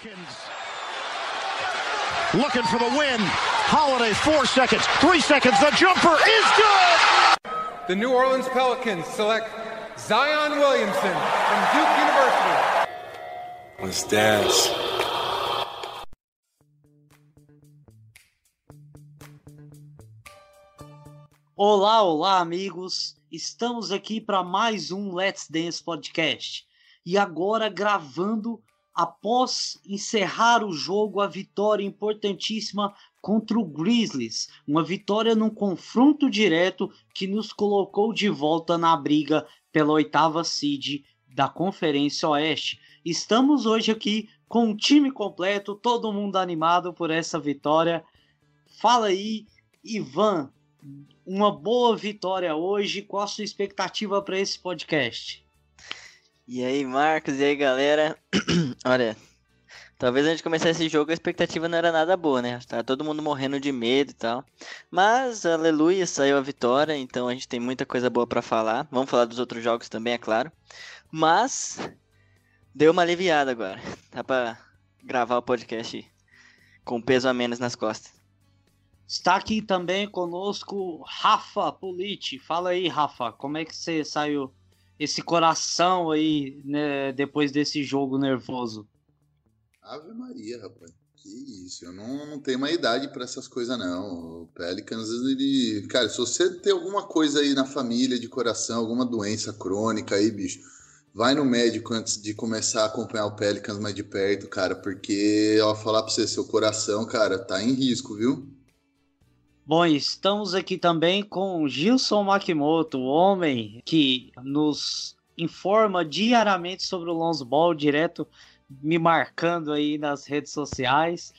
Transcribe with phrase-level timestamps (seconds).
[0.00, 0.28] Pelicans
[2.32, 3.20] looking for the win.
[3.68, 5.60] Holiday, four seconds, three seconds.
[5.60, 7.50] The jumper is good.
[7.86, 9.50] The New Orleans Pelicans select
[9.98, 12.56] Zion Williamson from Duke University.
[13.82, 14.70] Let's dance.
[21.56, 23.16] Olá, olá, amigos.
[23.30, 26.66] Estamos aqui para mais um Let's Dance podcast.
[27.04, 28.62] E agora gravando
[28.94, 36.90] após encerrar o jogo a vitória importantíssima contra o Grizzlies, uma vitória num confronto direto
[37.14, 42.80] que nos colocou de volta na briga pela oitava seed da Conferência Oeste.
[43.04, 48.04] Estamos hoje aqui com o time completo, todo mundo animado por essa vitória.
[48.80, 49.46] Fala aí,
[49.84, 50.50] Ivan,
[51.24, 53.02] uma boa vitória hoje.
[53.02, 55.44] Qual a sua expectativa para esse podcast?
[56.52, 58.18] E aí, Marcos, e aí, galera?
[58.84, 59.16] Olha,
[59.96, 62.58] talvez a gente começasse esse jogo, a expectativa não era nada boa, né?
[62.66, 64.44] Tá todo mundo morrendo de medo e tal.
[64.90, 68.88] Mas, aleluia, saiu a vitória, então a gente tem muita coisa boa para falar.
[68.90, 70.50] Vamos falar dos outros jogos também, é claro.
[71.08, 71.78] Mas,
[72.74, 73.80] deu uma aliviada agora.
[74.10, 74.58] Dá pra
[75.04, 76.04] gravar o podcast
[76.84, 78.12] com peso a menos nas costas.
[79.06, 82.40] Está aqui também conosco Rafa Politi.
[82.40, 84.52] Fala aí, Rafa, como é que você saiu
[85.00, 88.86] esse coração aí, né, depois desse jogo nervoso?
[89.82, 90.92] Ave Maria, rapaz.
[91.16, 91.28] Que
[91.66, 94.42] isso, eu não, não tenho uma idade para essas coisas, não.
[94.42, 95.86] O Pelicans, ele.
[95.88, 100.30] Cara, se você tem alguma coisa aí na família de coração, alguma doença crônica aí,
[100.30, 100.60] bicho,
[101.14, 105.58] vai no médico antes de começar a acompanhar o Pelicans mais de perto, cara, porque,
[105.62, 108.46] ó, falar pra você, seu coração, cara, tá em risco, viu?
[109.64, 117.12] Bom, estamos aqui também com Gilson Makimoto, o homem que nos informa diariamente sobre o
[117.12, 118.26] Lonzo Ball, direto
[118.68, 121.32] me marcando aí nas redes sociais.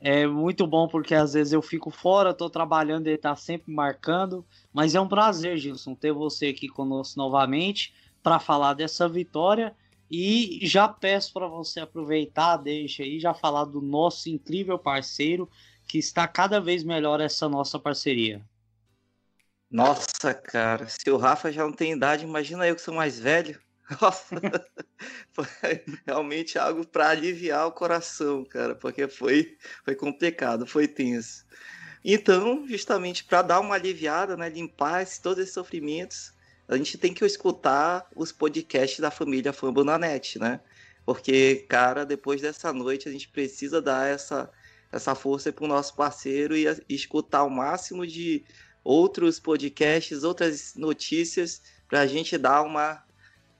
[0.00, 3.72] É muito bom porque às vezes eu fico fora, tô trabalhando e ele tá sempre
[3.72, 4.44] marcando.
[4.72, 7.92] Mas é um prazer, Gilson, ter você aqui conosco novamente
[8.22, 9.74] para falar dessa vitória.
[10.10, 15.48] E já peço para você aproveitar, deixa aí, já falar do nosso incrível parceiro,
[15.88, 18.44] que está cada vez melhor essa nossa parceria.
[19.70, 23.58] Nossa, cara, se o Rafa já não tem idade, imagina eu que sou mais velho.
[24.00, 24.36] Nossa,
[25.32, 25.46] foi
[26.06, 31.46] realmente algo para aliviar o coração, cara, porque foi, foi complicado, foi tenso.
[32.04, 36.32] Então, justamente para dar uma aliviada, né, limpar esse, todos esses sofrimentos,
[36.68, 40.60] a gente tem que escutar os podcasts da família Fumble na net, né?
[41.04, 44.50] Porque, cara, depois dessa noite a gente precisa dar essa
[44.90, 48.44] essa força para o nosso parceiro e, escutar o máximo de
[48.82, 53.02] outros podcasts, outras notícias, para a gente dar uma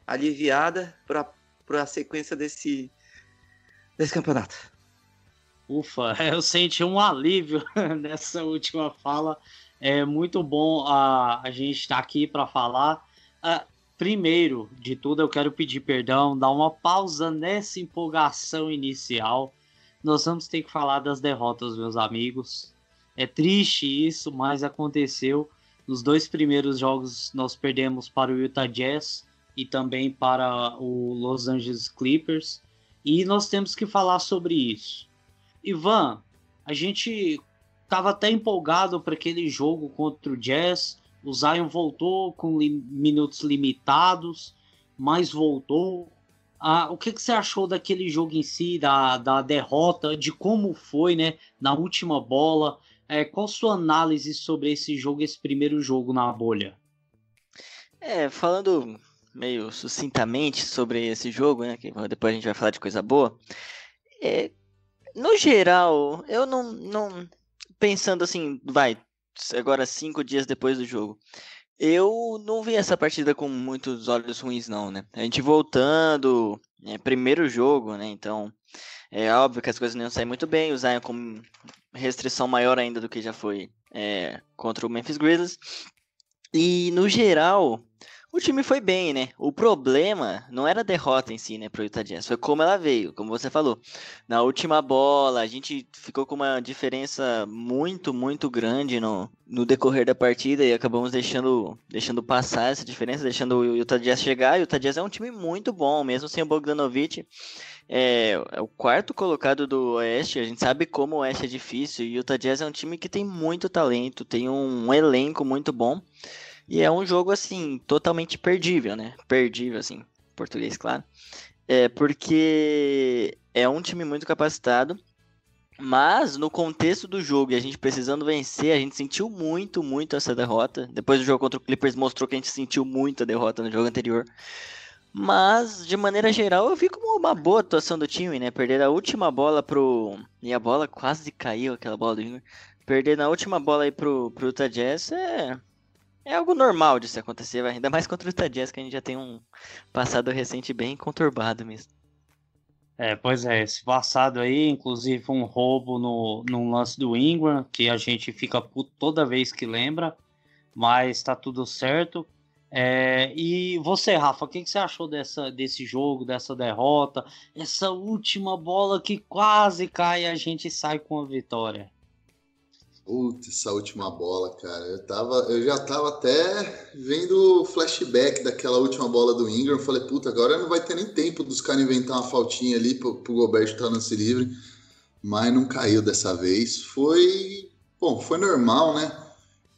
[0.06, 2.90] aliviada para a sequência desse,
[3.96, 4.56] desse campeonato.
[5.68, 7.62] Ufa, eu senti um alívio
[8.00, 9.36] nessa última fala.
[9.80, 13.06] É muito bom a, a gente estar tá aqui para falar.
[13.44, 13.64] Uh,
[13.98, 19.52] primeiro de tudo, eu quero pedir perdão, dar uma pausa nessa empolgação inicial
[20.02, 22.72] nós vamos ter que falar das derrotas, meus amigos.
[23.16, 25.50] É triste isso, mas aconteceu.
[25.86, 29.26] Nos dois primeiros jogos nós perdemos para o Utah Jazz
[29.56, 32.62] e também para o Los Angeles Clippers.
[33.04, 35.08] E nós temos que falar sobre isso.
[35.64, 36.22] Ivan,
[36.64, 37.40] a gente
[37.82, 41.00] estava até empolgado para aquele jogo contra o Jazz.
[41.24, 44.54] O Zion voltou com li minutos limitados,
[44.96, 46.12] mas voltou.
[46.60, 50.74] Ah, o que, que você achou daquele jogo em si, da, da derrota, de como
[50.74, 52.78] foi, né, na última bola?
[53.08, 56.76] É, qual sua análise sobre esse jogo, esse primeiro jogo na bolha?
[58.00, 58.98] É, falando
[59.34, 63.38] meio sucintamente sobre esse jogo, né, que depois a gente vai falar de coisa boa.
[64.20, 64.50] É,
[65.14, 67.28] no geral, eu não, não
[67.78, 68.96] pensando assim, vai,
[69.56, 71.18] agora cinco dias depois do jogo,
[71.78, 75.04] eu não vi essa partida com muitos olhos ruins, não, né?
[75.12, 78.06] A gente voltando, é, primeiro jogo, né?
[78.06, 78.52] Então,
[79.10, 80.72] é óbvio que as coisas não iam sair muito bem.
[80.72, 81.40] O Zion com
[81.94, 85.58] restrição maior ainda do que já foi é, contra o Memphis Grizzlies.
[86.52, 87.84] E, no geral,
[88.38, 89.30] o time foi bem, né?
[89.36, 92.76] O problema não era a derrota em si, né, pro Utah Jazz, foi como ela
[92.76, 93.80] veio, como você falou.
[94.28, 100.06] Na última bola, a gente ficou com uma diferença muito, muito grande no, no decorrer
[100.06, 104.56] da partida e acabamos deixando, deixando passar essa diferença, deixando o Utah Jazz chegar.
[104.56, 107.26] E o Utah Jazz é um time muito bom, mesmo sem o Bogdanovich.
[107.88, 112.06] É, é, o quarto colocado do Oeste, a gente sabe como o Oeste é difícil,
[112.06, 115.44] e o Utah Jazz é um time que tem muito talento, tem um, um elenco
[115.44, 116.00] muito bom.
[116.68, 119.14] E é um jogo, assim, totalmente perdível, né?
[119.26, 120.04] Perdível, assim,
[120.36, 121.02] português, claro.
[121.66, 124.98] É porque é um time muito capacitado,
[125.78, 130.16] mas no contexto do jogo e a gente precisando vencer, a gente sentiu muito, muito
[130.16, 130.88] essa derrota.
[130.92, 133.70] Depois do jogo contra o Clippers mostrou que a gente sentiu muito a derrota no
[133.70, 134.24] jogo anterior.
[135.12, 138.50] Mas, de maneira geral, eu vi como uma boa atuação do time, né?
[138.50, 140.18] Perder a última bola pro.
[140.42, 142.42] E a bola quase caiu, aquela bola do Junior.
[142.84, 145.58] Perder na última bola aí pro, pro Utah Jazz é.
[146.28, 149.00] É algo normal de se acontecer, ainda mais contra o Utah que a gente já
[149.00, 149.40] tem um
[149.90, 151.90] passado recente bem conturbado mesmo.
[152.98, 157.88] É, pois é, esse passado aí, inclusive um roubo no, no lance do Ingram, que
[157.88, 160.14] a gente fica puto toda vez que lembra,
[160.74, 162.26] mas tá tudo certo.
[162.70, 167.24] É, e você, Rafa, o que, que, você achou dessa, desse jogo, dessa derrota?
[167.56, 171.90] Essa última bola que quase cai e a gente sai com a vitória.
[173.08, 174.84] Putz, essa última bola, cara.
[174.84, 179.78] Eu, tava, eu já tava até vendo o flashback daquela última bola do Ingram.
[179.78, 183.14] Falei, puta, agora não vai ter nem tempo dos caras inventar uma faltinha ali pro,
[183.22, 184.50] pro Gobert estar lance livre.
[185.22, 186.82] Mas não caiu dessa vez.
[186.82, 187.70] Foi.
[187.98, 189.10] Bom, foi normal, né?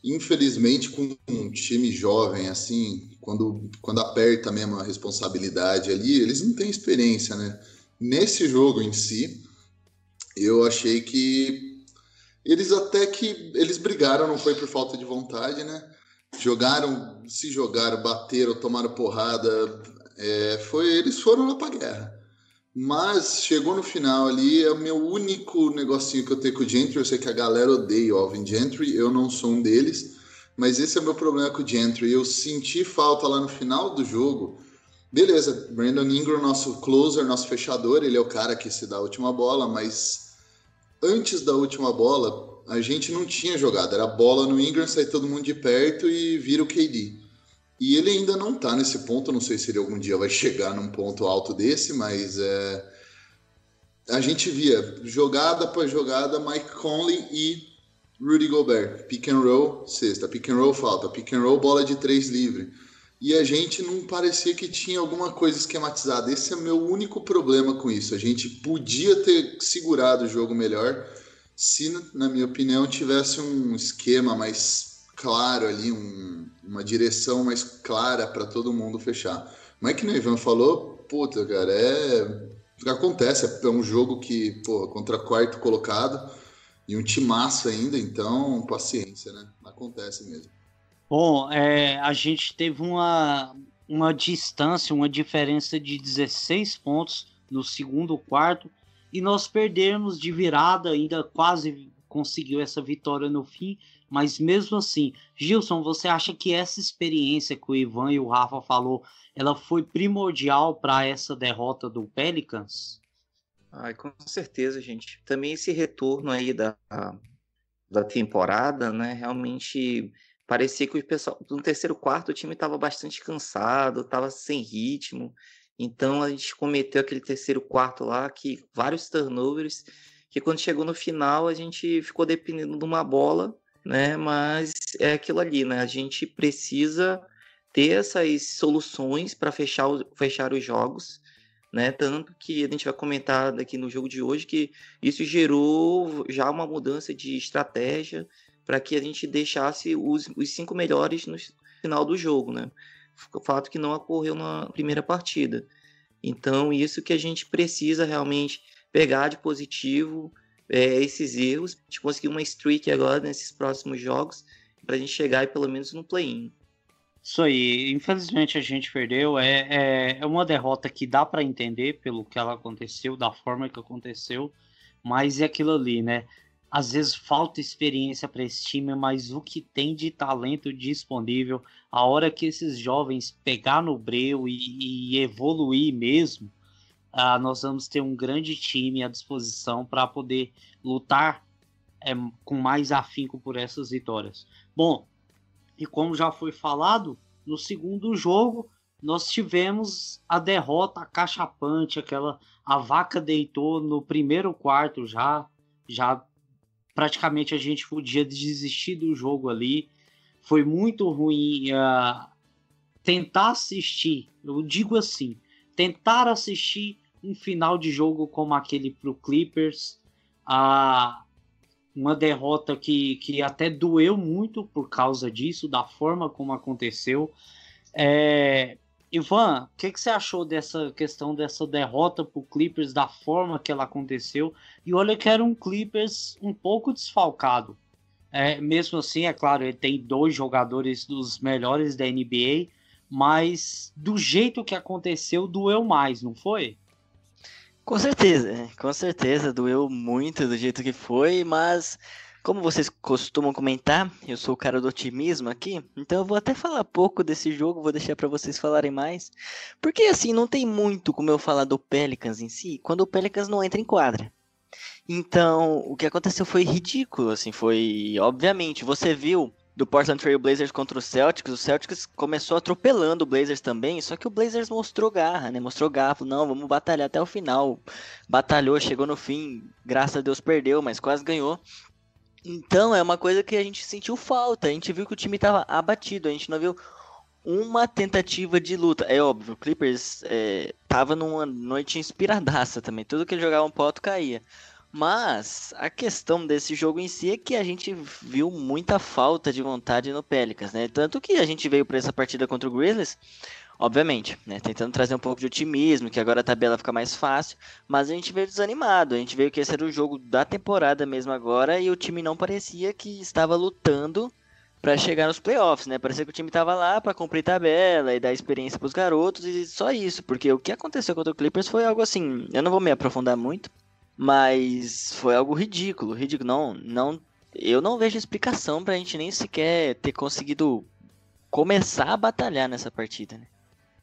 [0.02, 6.52] Infelizmente, com um time jovem, assim, quando, quando aperta mesmo a responsabilidade ali, eles não
[6.52, 7.60] têm experiência, né?
[8.00, 9.40] Nesse jogo em si,
[10.36, 11.69] eu achei que
[12.44, 15.82] eles até que eles brigaram, não foi por falta de vontade, né?
[16.38, 19.82] Jogaram, se jogaram, bateram, tomaram porrada.
[20.16, 22.20] É, foi, eles foram lá pra guerra.
[22.74, 26.68] Mas chegou no final ali, é o meu único negocinho que eu tenho com o
[26.68, 26.96] Gentry.
[26.96, 30.16] Eu sei que a galera odeia o Alvin Gentry, eu não sou um deles.
[30.56, 32.12] Mas esse é o meu problema com o Gentry.
[32.12, 34.60] Eu senti falta lá no final do jogo.
[35.12, 39.00] Beleza, Brandon Ingram, nosso closer, nosso fechador, ele é o cara que se dá a
[39.00, 40.29] última bola, mas
[41.02, 43.94] antes da última bola, a gente não tinha jogado.
[43.94, 47.18] Era bola no Ingram, sai todo mundo de perto e vira o KD.
[47.80, 49.32] E ele ainda não tá nesse ponto.
[49.32, 52.92] Não sei se ele algum dia vai chegar num ponto alto desse, mas é...
[54.10, 57.70] a gente via jogada após jogada Mike Conley e
[58.20, 59.06] Rudy Gobert.
[59.06, 60.28] Pick and roll, sexta.
[60.28, 61.08] Pick and roll, falta.
[61.08, 62.70] Pick and roll, bola de três livre
[63.20, 66.32] e a gente não parecia que tinha alguma coisa esquematizada.
[66.32, 68.14] Esse é o meu único problema com isso.
[68.14, 71.06] A gente podia ter segurado o jogo melhor
[71.54, 78.26] se, na minha opinião, tivesse um esquema mais claro ali, um, uma direção mais clara
[78.26, 79.54] para todo mundo fechar.
[79.78, 82.50] Mas que o Ivan falou, puta, cara, é.
[82.86, 86.34] Acontece, é um jogo que, pô, contra quarto colocado
[86.88, 89.46] e um timaço ainda, então paciência, né?
[89.62, 90.50] Acontece mesmo.
[91.10, 93.56] Bom, é, a gente teve uma,
[93.88, 98.70] uma distância, uma diferença de 16 pontos no segundo quarto
[99.12, 103.76] e nós perdemos de virada, ainda quase conseguiu essa vitória no fim,
[104.08, 108.62] mas mesmo assim, Gilson, você acha que essa experiência que o Ivan e o Rafa
[108.62, 109.02] falou,
[109.34, 113.00] ela foi primordial para essa derrota do Pelicans?
[113.72, 115.20] Ai, com certeza, gente.
[115.24, 116.76] Também esse retorno aí da,
[117.90, 120.12] da temporada, né, realmente
[120.50, 125.32] parecia que o pessoal no terceiro quarto o time estava bastante cansado, estava sem ritmo.
[125.78, 129.84] Então a gente cometeu aquele terceiro quarto lá que vários turnovers,
[130.28, 133.56] que quando chegou no final a gente ficou dependendo de uma bola,
[133.86, 134.16] né?
[134.16, 135.78] Mas é aquilo ali, né?
[135.78, 137.24] A gente precisa
[137.72, 141.20] ter essas soluções para fechar, fechar os jogos,
[141.72, 141.92] né?
[141.92, 146.50] Tanto que a gente vai comentar aqui no jogo de hoje que isso gerou já
[146.50, 148.26] uma mudança de estratégia,
[148.70, 151.36] para que a gente deixasse os, os cinco melhores no
[151.82, 152.70] final do jogo, né?
[153.42, 155.66] Fato que não ocorreu na primeira partida.
[156.22, 158.62] Então, isso que a gente precisa realmente
[158.92, 160.32] pegar de positivo
[160.68, 164.44] é, esses erros, de conseguir uma streak agora nesses próximos jogos,
[164.86, 166.52] para a gente chegar pelo menos no play-in.
[167.20, 169.36] Isso aí, infelizmente a gente perdeu.
[169.36, 173.68] É, é, é uma derrota que dá para entender pelo que ela aconteceu, da forma
[173.68, 174.52] que aconteceu,
[175.02, 176.24] mas é aquilo ali, né?
[176.70, 182.04] Às vezes falta experiência para esse time, mas o que tem de talento disponível, a
[182.04, 186.50] hora que esses jovens pegar no breu e, e evoluir mesmo,
[187.12, 190.52] uh, nós vamos ter um grande time à disposição para poder
[190.84, 191.44] lutar
[192.02, 192.12] é,
[192.44, 194.46] com mais afinco por essas vitórias.
[194.74, 195.06] Bom,
[195.76, 198.70] e como já foi falado, no segundo jogo
[199.02, 205.46] nós tivemos a derrota cachapante, aquela a vaca deitou no primeiro quarto já,
[205.88, 206.22] já
[206.94, 209.90] praticamente a gente podia desistir do jogo ali.
[210.42, 212.26] Foi muito ruim uh,
[213.02, 215.36] tentar assistir, eu digo assim,
[215.76, 220.00] tentar assistir um final de jogo como aquele para o Clippers,
[220.48, 221.22] uh,
[221.94, 227.30] uma derrota que, que até doeu muito por causa disso, da forma como aconteceu.
[227.94, 228.78] É,
[229.12, 233.72] Ivan, o que, que, você achou dessa questão dessa derrota pro Clippers, da forma que
[233.72, 234.54] ela aconteceu?
[234.86, 237.76] E olha que era um Clippers um pouco desfalcado.
[238.32, 242.68] É, mesmo assim, é claro, ele tem dois jogadores dos melhores da NBA,
[243.10, 246.76] mas do jeito que aconteceu, doeu mais, não foi?
[247.84, 251.98] Com certeza, com certeza, doeu muito do jeito que foi, mas
[252.42, 256.54] como vocês costumam comentar, eu sou o cara do otimismo aqui, então eu vou até
[256.54, 259.30] falar pouco desse jogo, vou deixar para vocês falarem mais.
[259.80, 263.48] Porque assim, não tem muito como eu falar do Pelicans em si, quando o Pelicans
[263.48, 264.32] não entra em quadra.
[265.08, 270.70] Então, o que aconteceu foi ridículo, assim, foi obviamente, você viu do Portland Trail Blazers
[270.70, 275.10] contra o Celtics, o Celtics começou atropelando o Blazers também, só que o Blazers mostrou
[275.10, 275.58] garra, né?
[275.58, 277.80] Mostrou garra, falou, não, vamos batalhar até o final.
[278.28, 281.58] Batalhou, chegou no fim, graças a Deus perdeu, mas quase ganhou.
[282.44, 284.68] Então é uma coisa que a gente sentiu falta.
[284.68, 286.28] A gente viu que o time estava abatido.
[286.28, 286.76] A gente não viu
[287.44, 289.04] uma tentativa de luta.
[289.04, 293.04] É óbvio, o Clippers é, tava numa noite inspiradaça também.
[293.04, 294.42] Tudo que ele jogava um pote caía.
[294.92, 299.62] Mas a questão desse jogo em si é que a gente viu muita falta de
[299.62, 300.88] vontade no Pelicans, né?
[300.88, 303.16] Tanto que a gente veio para essa partida contra o Grizzlies
[303.82, 304.60] Obviamente, né?
[304.60, 307.56] Tentando trazer um pouco de otimismo, que agora a tabela fica mais fácil,
[307.88, 309.14] mas a gente veio desanimado.
[309.14, 312.20] A gente veio que esse era o jogo da temporada mesmo agora e o time
[312.20, 314.30] não parecia que estava lutando
[314.82, 315.98] para chegar nos playoffs, né?
[315.98, 319.46] Parecia que o time estava lá para cumprir tabela e dar experiência para os garotos
[319.46, 322.70] e só isso, porque o que aconteceu contra o Clippers foi algo assim, eu não
[322.70, 323.70] vou me aprofundar muito,
[324.14, 326.46] mas foi algo ridículo, ridículo.
[326.46, 327.18] Não, não,
[327.54, 330.84] eu não vejo explicação para a gente nem sequer ter conseguido
[331.50, 333.46] começar a batalhar nessa partida, né?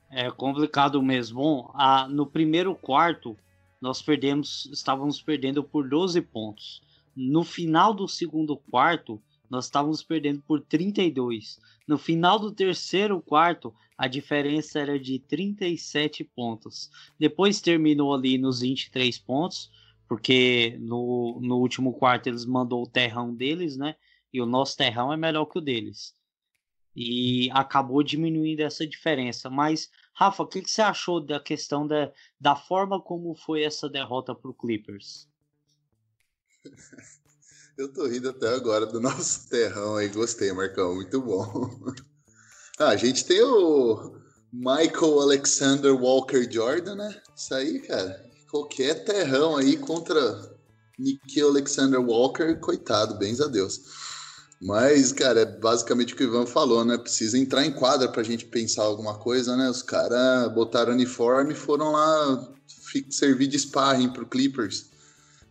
[0.10, 1.70] É complicado mesmo.
[1.74, 3.38] Ah, no primeiro quarto,
[3.82, 6.82] nós perdemos, estávamos perdendo por 12 pontos.
[7.16, 11.60] No final do segundo quarto, nós estávamos perdendo por 32.
[11.88, 16.90] No final do terceiro quarto, a diferença era de 37 pontos.
[17.20, 19.72] Depois terminou ali nos 23 pontos,
[20.08, 23.96] porque no, no último quarto eles mandou o terrão deles, né?
[24.34, 26.17] E o nosso terrão é melhor que o deles
[27.00, 29.52] e acabou diminuindo essa diferença.
[29.52, 32.12] Mas, Rafa, o que, que você achou da questão da,
[32.42, 35.30] da forma como foi essa derrota para o Clippers?
[37.78, 40.10] Eu tô rindo até agora do nosso terrão aí.
[40.10, 40.96] Gostei, Marcão.
[40.96, 41.46] Muito bom.
[42.80, 44.22] Ah, a gente tem o
[44.54, 47.22] Michael Alexander Walker Jordan, né?
[47.36, 48.24] Isso aí, cara.
[48.52, 50.56] Qualquer terrão aí contra
[51.00, 53.82] Nikhil Alexander Walker, coitado, bens a Deus.
[54.60, 56.98] Mas, cara, é basicamente o que o Ivan falou, né?
[56.98, 59.70] Precisa entrar em quadra pra gente pensar alguma coisa, né?
[59.70, 62.54] Os caras botaram uniforme e foram lá
[63.10, 64.88] servir de sparring pro Clippers.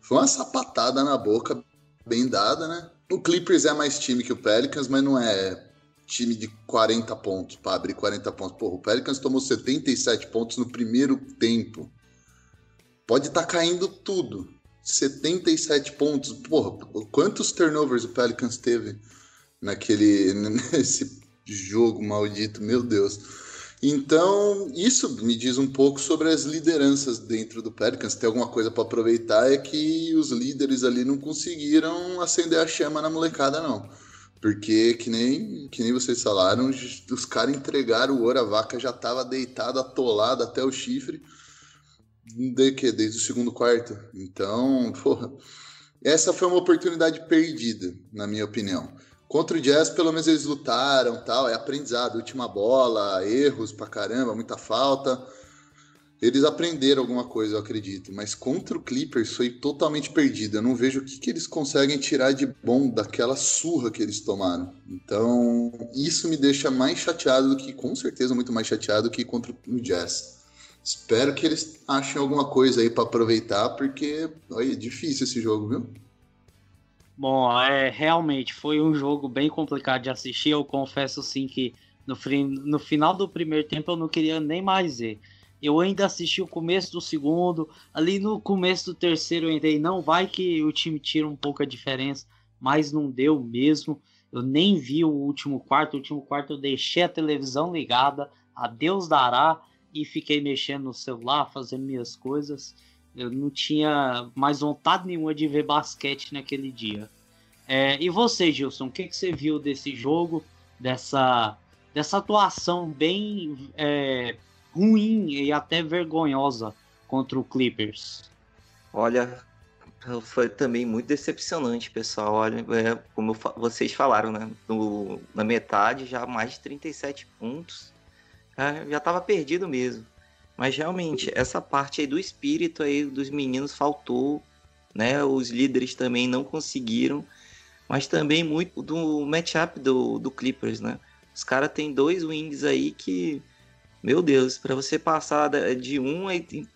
[0.01, 1.63] Foi uma sapatada na boca,
[2.05, 2.91] bem dada, né?
[3.11, 5.65] O Clippers é mais time que o Pelicans, mas não é
[6.07, 8.59] time de 40 pontos para abrir 40 pontos.
[8.59, 11.91] Porra, o Pelicans tomou 77 pontos no primeiro tempo.
[13.07, 14.56] Pode estar tá caindo tudo.
[14.87, 16.33] 77 pontos.
[16.33, 16.79] Porra,
[17.11, 18.97] quantos turnovers o Pelicans teve
[19.61, 20.33] naquele
[20.73, 23.19] nesse jogo maldito, meu Deus.
[23.83, 28.15] Então, isso me diz um pouco sobre as lideranças dentro do Pelicans.
[28.15, 33.03] Tem alguma coisa para aproveitar é que os líderes ali não conseguiram acender a chama
[33.03, 33.91] na molecada não.
[34.41, 38.91] Porque que nem que nem vocês falaram, os caras entregaram o ouro, a vaca já
[38.91, 41.21] estava deitada, atolada até o chifre
[42.35, 43.99] de que desde o segundo quarto.
[44.15, 45.33] Então, porra,
[46.03, 48.93] essa foi uma oportunidade perdida, na minha opinião.
[49.29, 54.35] Contra o Jazz, pelo menos eles lutaram, tal, é aprendizado, última bola, erros pra caramba,
[54.35, 55.21] muita falta.
[56.23, 60.57] Eles aprenderam alguma coisa, eu acredito, mas contra o Clippers foi totalmente perdido.
[60.57, 64.21] Eu não vejo o que, que eles conseguem tirar de bom daquela surra que eles
[64.21, 64.73] tomaram.
[64.89, 69.55] Então, isso me deixa mais chateado do que, com certeza, muito mais chateado que contra
[69.69, 70.36] o Jazz.
[70.87, 75.67] Espero que eles achem alguma coisa aí para aproveitar, porque olha, é difícil esse jogo,
[75.67, 75.87] viu?
[77.19, 80.51] Bom, é, realmente foi um jogo bem complicado de assistir.
[80.51, 81.75] Eu confesso sim que
[82.07, 82.17] no,
[82.65, 85.19] no final do primeiro tempo eu não queria nem mais ver.
[85.61, 90.01] Eu ainda assisti o começo do segundo, ali no começo do terceiro eu entrei, não
[90.01, 92.29] vai que o time tira um pouco a diferença,
[92.61, 94.01] mas não deu mesmo.
[94.31, 98.69] Eu nem vi o último quarto, o último quarto eu deixei a televisão ligada, a
[98.69, 99.61] Deus dará
[99.93, 102.75] e fiquei mexendo no celular, fazendo minhas coisas.
[103.15, 107.09] Eu não tinha mais vontade nenhuma de ver basquete naquele dia.
[107.67, 110.45] É, e você, Gilson, o que, que você viu desse jogo,
[110.79, 111.57] dessa,
[111.95, 114.37] dessa atuação bem é,
[114.73, 116.75] ruim e até vergonhosa
[117.09, 118.31] contra o Clippers?
[118.93, 119.43] Olha,
[120.23, 122.35] foi também muito decepcionante, pessoal.
[122.35, 124.51] Olha, é, como vocês falaram, né?
[124.69, 127.96] No, na metade, já mais de 37 pontos
[128.89, 130.07] já tava perdido mesmo.
[130.57, 134.43] Mas realmente, essa parte aí do espírito aí dos meninos faltou,
[134.95, 135.23] né?
[135.23, 137.25] Os líderes também não conseguiram,
[137.89, 140.99] mas também muito do matchup do, do Clippers, né?
[141.35, 143.43] Os caras têm dois wings aí que,
[144.03, 146.67] meu Deus, para você passar de um aí que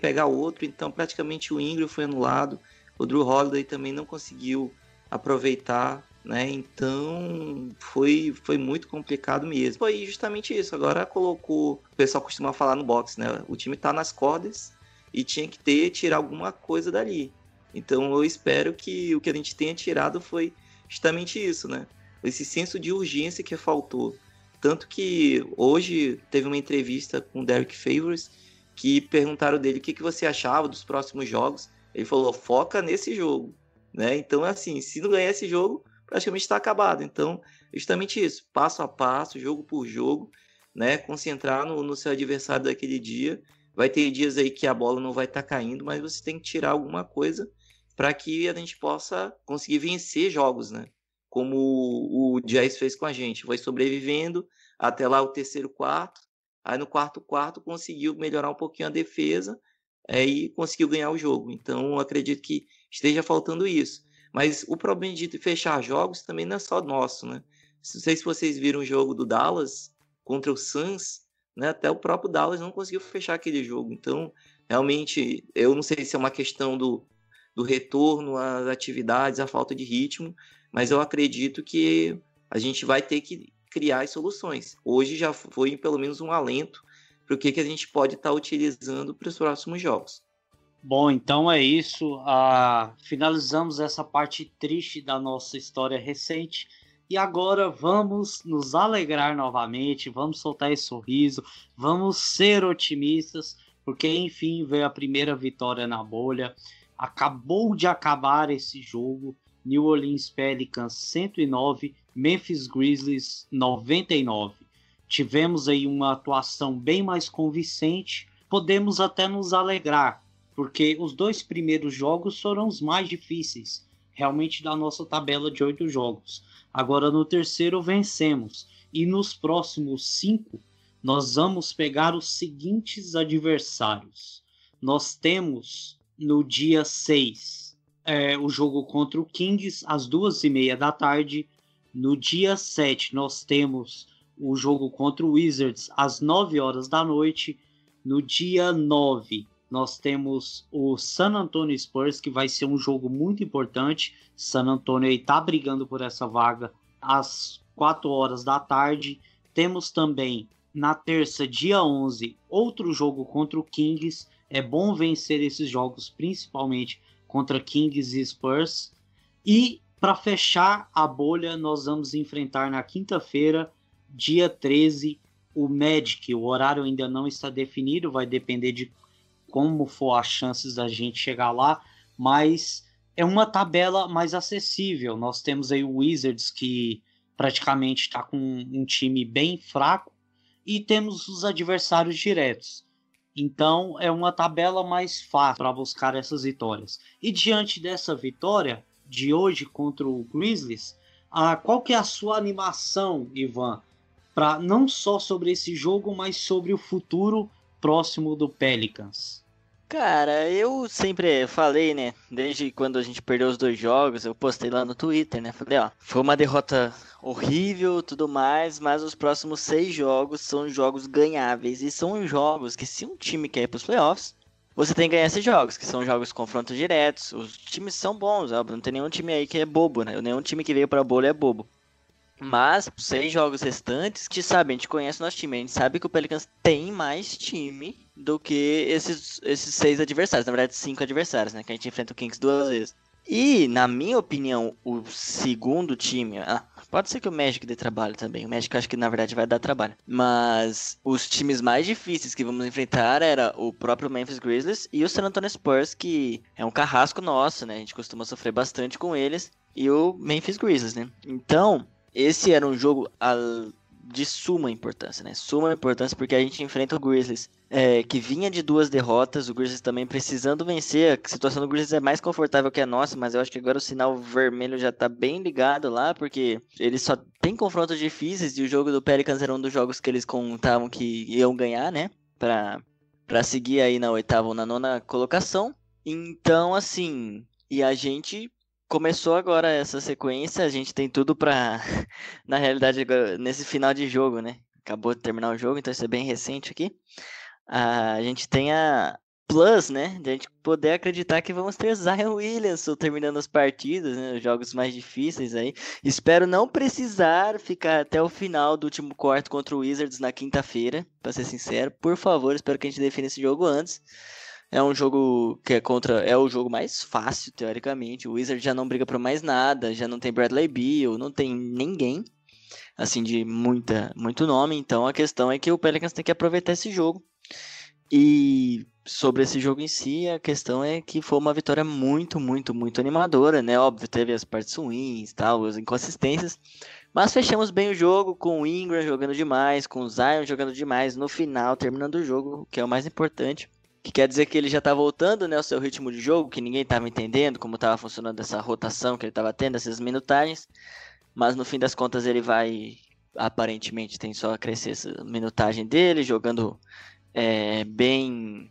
[0.00, 2.58] pegar outro, então praticamente o Ingram foi anulado,
[2.98, 4.72] o Drew Holiday também não conseguiu
[5.10, 6.50] aproveitar né?
[6.50, 9.78] Então foi, foi muito complicado mesmo.
[9.78, 10.74] Foi justamente isso.
[10.74, 13.44] Agora colocou, o pessoal costuma falar no box, né?
[13.48, 14.72] O time tá nas cordas
[15.14, 17.32] e tinha que ter tirar alguma coisa dali.
[17.72, 20.52] Então eu espero que o que a gente tenha tirado foi
[20.88, 21.86] justamente isso, né?
[22.24, 24.16] Esse senso de urgência que faltou.
[24.60, 28.30] Tanto que hoje teve uma entrevista com o Derek Favors
[28.74, 31.70] que perguntaram dele o que, que você achava dos próximos jogos.
[31.94, 33.54] Ele falou: foca nesse jogo.
[33.94, 34.16] Né?
[34.16, 37.02] Então, assim, se não ganhar esse jogo, praticamente está acabado.
[37.02, 37.40] Então,
[37.74, 40.30] justamente isso, passo a passo, jogo por jogo,
[40.74, 40.96] né?
[40.96, 43.42] Concentrar no, no seu adversário daquele dia.
[43.74, 46.38] Vai ter dias aí que a bola não vai estar tá caindo, mas você tem
[46.38, 47.50] que tirar alguma coisa
[47.94, 50.86] para que a gente possa conseguir vencer jogos, né?
[51.28, 53.44] Como o, o Jazz fez com a gente.
[53.44, 54.46] Foi sobrevivendo
[54.78, 56.20] até lá o terceiro quarto.
[56.64, 59.58] Aí no quarto quarto conseguiu melhorar um pouquinho a defesa
[60.08, 61.50] é, e conseguiu ganhar o jogo.
[61.50, 64.05] Então acredito que esteja faltando isso.
[64.36, 67.42] Mas o problema de fechar jogos também não é só nosso, né?
[67.94, 69.90] Não sei se vocês viram o jogo do Dallas
[70.22, 71.22] contra o Suns,
[71.56, 71.70] né?
[71.70, 73.94] Até o próprio Dallas não conseguiu fechar aquele jogo.
[73.94, 74.30] Então,
[74.68, 77.02] realmente, eu não sei se é uma questão do,
[77.54, 80.36] do retorno às atividades, a falta de ritmo,
[80.70, 84.76] mas eu acredito que a gente vai ter que criar soluções.
[84.84, 86.84] Hoje já foi pelo menos um alento
[87.24, 90.25] para o que, que a gente pode estar tá utilizando para os próximos jogos.
[90.88, 92.14] Bom, então é isso.
[92.18, 96.68] Uh, finalizamos essa parte triste da nossa história recente.
[97.10, 101.42] E agora vamos nos alegrar novamente, vamos soltar esse sorriso,
[101.76, 106.54] vamos ser otimistas, porque enfim veio a primeira vitória na bolha.
[106.96, 109.36] Acabou de acabar esse jogo.
[109.64, 114.54] New Orleans Pelicans 109, Memphis Grizzlies 99.
[115.08, 118.28] Tivemos aí uma atuação bem mais convincente.
[118.48, 120.22] Podemos até nos alegrar,
[120.56, 125.86] porque os dois primeiros jogos foram os mais difíceis, realmente, da nossa tabela de oito
[125.86, 126.42] jogos.
[126.72, 130.58] Agora no terceiro vencemos, e nos próximos cinco
[131.02, 134.42] nós vamos pegar os seguintes adversários.
[134.80, 140.76] Nós temos no dia 6 é, o jogo contra o Kings às duas e meia
[140.76, 141.46] da tarde.
[141.92, 147.58] No dia 7 nós temos o jogo contra o Wizards às 9 horas da noite.
[148.04, 153.42] No dia 9 nós temos o San Antonio Spurs, que vai ser um jogo muito
[153.42, 154.14] importante.
[154.36, 159.20] San Antonio está brigando por essa vaga às 4 horas da tarde.
[159.52, 164.28] Temos também na terça, dia 11, outro jogo contra o Kings.
[164.48, 168.92] É bom vencer esses jogos, principalmente contra Kings e Spurs.
[169.44, 173.72] E para fechar a bolha, nós vamos enfrentar na quinta-feira,
[174.08, 175.18] dia 13,
[175.54, 176.32] o Magic.
[176.34, 178.92] O horário ainda não está definido, vai depender de
[179.56, 181.80] como for as chances da gente chegar lá,
[182.14, 185.16] mas é uma tabela mais acessível.
[185.16, 187.02] Nós temos aí o Wizards que
[187.38, 190.12] praticamente está com um time bem fraco
[190.66, 192.84] e temos os adversários diretos.
[193.34, 197.00] Então é uma tabela mais fácil para buscar essas vitórias.
[197.22, 200.98] E diante dessa vitória de hoje contra o Grizzlies,
[201.30, 203.80] ah, qual que é a sua animação, Ivan,
[204.34, 209.45] para não só sobre esse jogo, mas sobre o futuro próximo do Pelicans?
[209.88, 212.12] Cara, eu sempre falei, né?
[212.30, 215.52] Desde quando a gente perdeu os dois jogos, eu postei lá no Twitter, né?
[215.52, 221.06] Falei, ó, foi uma derrota horrível, tudo mais, mas os próximos seis jogos são jogos
[221.06, 224.34] ganháveis e são jogos que se um time quer ir pros playoffs,
[224.74, 227.32] você tem que ganhar esses jogos, que são jogos confrontos diretos.
[227.32, 230.20] Os times são bons, ó, não tem nenhum time aí que é bobo, né?
[230.20, 231.66] Nenhum time que veio pra bolha é bobo.
[232.40, 235.98] Mas, seis jogos restantes, que sabe, a gente conhece o nosso time, a gente sabe
[235.98, 241.02] que o Pelicans tem mais time do que esses, esses seis adversários, na verdade, cinco
[241.02, 241.62] adversários, né?
[241.62, 242.94] Que a gente enfrenta o Kings duas vezes.
[243.28, 246.38] E, na minha opinião, o segundo time.
[246.38, 248.46] Ah, pode ser que o Magic dê trabalho também.
[248.46, 249.94] O Magic acho que na verdade vai dar trabalho.
[250.06, 255.08] Mas os times mais difíceis que vamos enfrentar era o próprio Memphis Grizzlies e o
[255.08, 257.74] San Antonio Spurs, que é um carrasco nosso, né?
[257.74, 259.50] A gente costuma sofrer bastante com eles.
[259.74, 261.08] E o Memphis Grizzlies, né?
[261.26, 261.84] Então,
[262.16, 263.10] esse era um jogo
[264.02, 265.34] de suma importância, né?
[265.34, 269.54] Suma importância porque a gente enfrenta o Grizzlies, é, que vinha de duas derrotas, o
[269.54, 271.20] Grizzlies também precisando vencer.
[271.22, 273.76] A situação do Grizzlies é mais confortável que a nossa, mas eu acho que agora
[273.76, 278.62] o sinal vermelho já tá bem ligado lá, porque eles só tem confrontos difíceis e
[278.62, 282.10] o jogo do Pelicans era um dos jogos que eles contavam que iam ganhar, né?
[282.38, 282.80] Pra,
[283.26, 285.74] pra seguir aí na oitava ou na nona colocação.
[286.04, 288.50] Então, assim, e a gente
[288.88, 291.80] começou agora essa sequência, a gente tem tudo pra.
[292.46, 293.04] Na realidade,
[293.38, 294.58] nesse final de jogo, né?
[294.80, 296.96] Acabou de terminar o jogo, então isso é bem recente aqui.
[297.68, 300.18] A gente tem a plus, né?
[300.20, 304.34] De a gente poder acreditar que vamos ter Zion Williamson terminando as partidas, né?
[304.34, 305.72] Os jogos mais difíceis aí.
[306.02, 311.06] Espero não precisar ficar até o final do último quarto contra o Wizards na quinta-feira,
[311.22, 311.90] pra ser sincero.
[311.90, 314.02] Por favor, espero que a gente defina esse jogo antes.
[314.70, 316.20] É um jogo que é contra.
[316.20, 318.28] É o jogo mais fácil, teoricamente.
[318.28, 321.54] O Wizard já não briga por mais nada, já não tem Bradley Beal, não tem
[321.54, 322.24] ninguém
[322.96, 324.76] assim de muita, muito nome.
[324.76, 327.22] Então a questão é que o Pelicans tem que aproveitar esse jogo.
[328.10, 332.74] E sobre esse jogo em si, a questão é que foi uma vitória muito, muito,
[332.74, 333.78] muito animadora, né?
[333.78, 336.58] Óbvio, teve as partes ruins, tal, as inconsistências,
[337.12, 341.16] mas fechamos bem o jogo com o Ingram jogando demais, com o Zion jogando demais
[341.16, 343.68] no final, terminando o jogo, que é o mais importante
[344.06, 346.60] que quer dizer que ele já está voltando né, ao seu ritmo de jogo, que
[346.60, 350.68] ninguém estava entendendo como estava funcionando essa rotação que ele estava tendo, essas minutagens,
[351.34, 352.98] mas no fim das contas ele vai,
[353.36, 356.78] aparentemente, tem só a crescer essa minutagem dele, jogando
[357.34, 358.70] é, bem,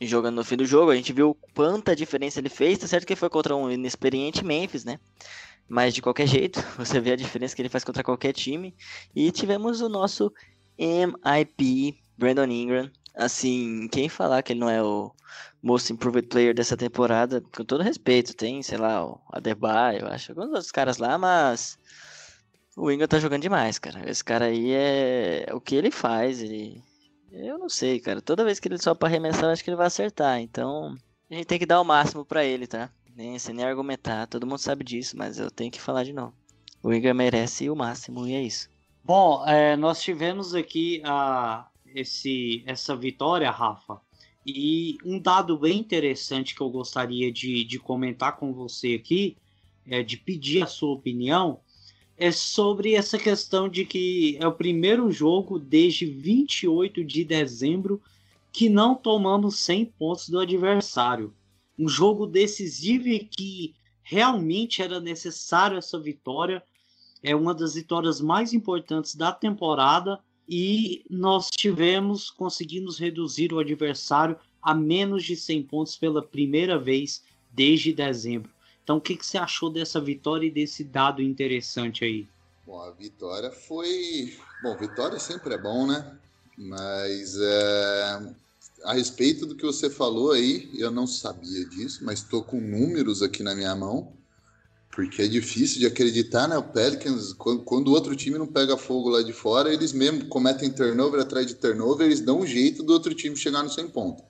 [0.00, 3.16] jogando no fim do jogo, a gente viu quanta diferença ele fez, tá certo que
[3.16, 5.00] foi contra um inexperiente Memphis, né,
[5.68, 8.72] mas de qualquer jeito, você vê a diferença que ele faz contra qualquer time,
[9.16, 10.32] e tivemos o nosso
[10.78, 15.12] MIP, Brandon Ingram, assim, quem falar que ele não é o
[15.62, 20.32] Most Improved Player dessa temporada, com todo respeito, tem, sei lá, o Adebayo, eu acho,
[20.32, 21.78] alguns outros caras lá, mas
[22.76, 24.08] o Ingram tá jogando demais, cara.
[24.08, 26.84] Esse cara aí é o que ele faz, ele
[27.32, 28.22] eu não sei, cara.
[28.22, 30.40] Toda vez que ele só para arremessar, eu acho que ele vai acertar.
[30.40, 30.96] Então,
[31.30, 32.90] a gente tem que dar o máximo para ele, tá?
[33.14, 34.26] Nem sem nem argumentar.
[34.26, 36.34] Todo mundo sabe disso, mas eu tenho que falar de novo.
[36.82, 38.70] O Ingram merece o máximo e é isso.
[39.04, 43.98] Bom, é, nós tivemos aqui a, esse, essa vitória, Rafa.
[44.46, 49.36] E um dado bem interessante que eu gostaria de, de comentar com você aqui,
[49.86, 51.58] é, de pedir a sua opinião,
[52.18, 58.00] é sobre essa questão de que é o primeiro jogo desde 28 de dezembro
[58.52, 61.34] que não tomamos 100 pontos do adversário.
[61.78, 66.62] Um jogo decisivo e que realmente era necessário essa vitória.
[67.22, 74.36] É uma das vitórias mais importantes da temporada e nós tivemos, conseguimos reduzir o adversário
[74.62, 78.50] a menos de 100 pontos pela primeira vez desde dezembro.
[78.82, 82.28] Então, o que, que você achou dessa vitória e desse dado interessante aí?
[82.64, 84.36] Bom, a vitória foi.
[84.62, 86.16] Bom, vitória sempre é bom, né?
[86.56, 88.34] Mas é...
[88.84, 93.22] a respeito do que você falou aí, eu não sabia disso, mas estou com números
[93.22, 94.12] aqui na minha mão.
[94.96, 96.56] Porque é difícil de acreditar, né?
[96.56, 100.24] O Pelicans, quando, quando o outro time não pega fogo lá de fora, eles mesmo
[100.24, 103.88] cometem turnover atrás de turnover, eles dão um jeito do outro time chegar no 100
[103.88, 104.24] pontos.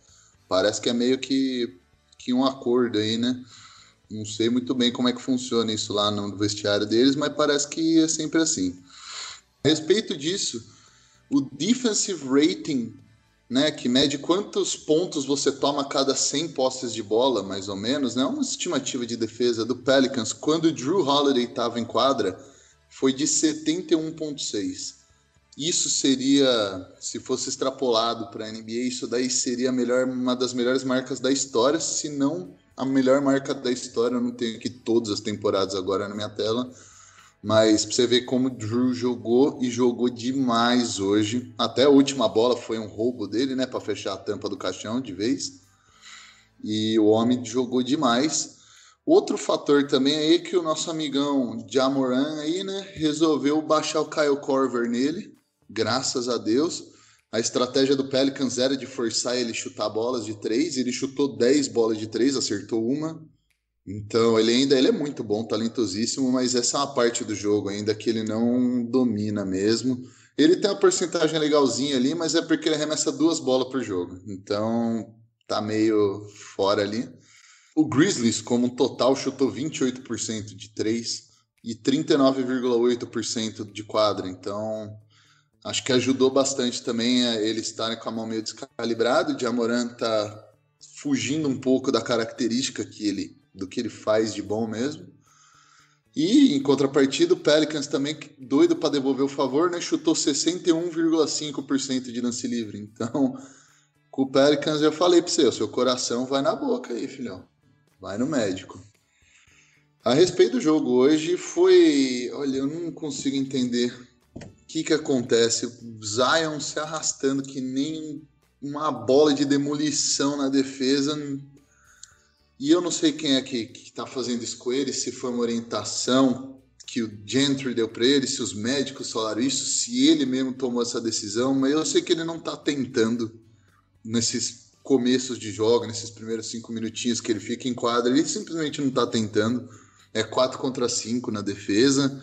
[0.49, 1.79] Parece que é meio que,
[2.19, 3.45] que um acordo aí, né?
[4.11, 7.69] Não sei muito bem como é que funciona isso lá no vestiário deles, mas parece
[7.69, 8.77] que é sempre assim.
[9.63, 10.67] A respeito disso,
[11.31, 12.93] o defensive rating
[13.49, 17.77] né, que mede quantos pontos você toma a cada 100 postes de bola, mais ou
[17.77, 22.39] menos, né, uma estimativa de defesa do Pelicans, quando o Drew Holiday estava em quadra,
[22.89, 24.97] foi de 71,6.
[25.57, 30.85] Isso seria, se fosse extrapolado para a NBA, isso daí seria melhor, uma das melhores
[30.85, 34.17] marcas da história, se não a melhor marca da história.
[34.17, 36.71] Eu não tenho aqui todas as temporadas agora na minha tela,
[37.43, 41.55] mas pra você ver como o Drew jogou e jogou demais hoje.
[41.57, 43.67] Até a última bola foi um roubo dele, né?
[43.67, 45.61] Para fechar a tampa do caixão de vez.
[46.63, 48.57] E o homem jogou demais.
[49.05, 52.89] Outro fator também é que o nosso amigão Jamoran aí, né?
[52.95, 55.37] Resolveu baixar o Kyle Corver nele.
[55.71, 56.85] Graças a Deus.
[57.31, 60.77] A estratégia do Pelicans era de forçar ele chutar bolas de três.
[60.77, 63.23] Ele chutou 10 bolas de três, acertou uma.
[63.87, 67.69] Então, ele ainda ele é muito bom, talentosíssimo, mas essa é uma parte do jogo
[67.69, 70.05] ainda que ele não domina mesmo.
[70.37, 74.19] Ele tem uma porcentagem legalzinha ali, mas é porque ele arremessa duas bolas por jogo.
[74.27, 75.15] Então,
[75.47, 77.09] tá meio fora ali.
[77.77, 81.27] O Grizzlies, como um total, chutou 28% de 3
[81.63, 84.29] e 39,8% de quadra.
[84.29, 84.99] Então,
[85.65, 89.35] acho que ajudou bastante também ele estar com a mão meio descalibrada.
[89.35, 90.45] O Jamoran tá
[90.97, 95.07] fugindo um pouco da característica que ele do que ele faz de bom mesmo.
[96.15, 102.21] E em contrapartida, o Pelicans também, doido para devolver o favor, né, chutou 61,5% de
[102.21, 102.79] lance livre.
[102.79, 103.37] Então,
[104.11, 107.45] com o Pelicans eu falei para você, o seu coração vai na boca aí, filhão.
[108.01, 108.81] Vai no médico.
[110.03, 112.31] A respeito do jogo hoje, foi.
[112.33, 113.93] Olha, eu não consigo entender
[114.37, 115.67] o que, que acontece.
[116.03, 118.23] Zion se arrastando que nem
[118.63, 121.15] uma bola de demolição na defesa.
[122.59, 125.41] E eu não sei quem é que, está fazendo isso com ele, se foi uma
[125.41, 130.53] orientação que o Gentry deu para ele, se os médicos falaram isso, se ele mesmo
[130.53, 133.39] tomou essa decisão, mas eu sei que ele não está tentando
[134.05, 138.81] nesses começos de jogo, nesses primeiros cinco minutinhos que ele fica em quadra, ele simplesmente
[138.81, 139.69] não está tentando
[140.17, 142.23] é 4 contra 5 na defesa.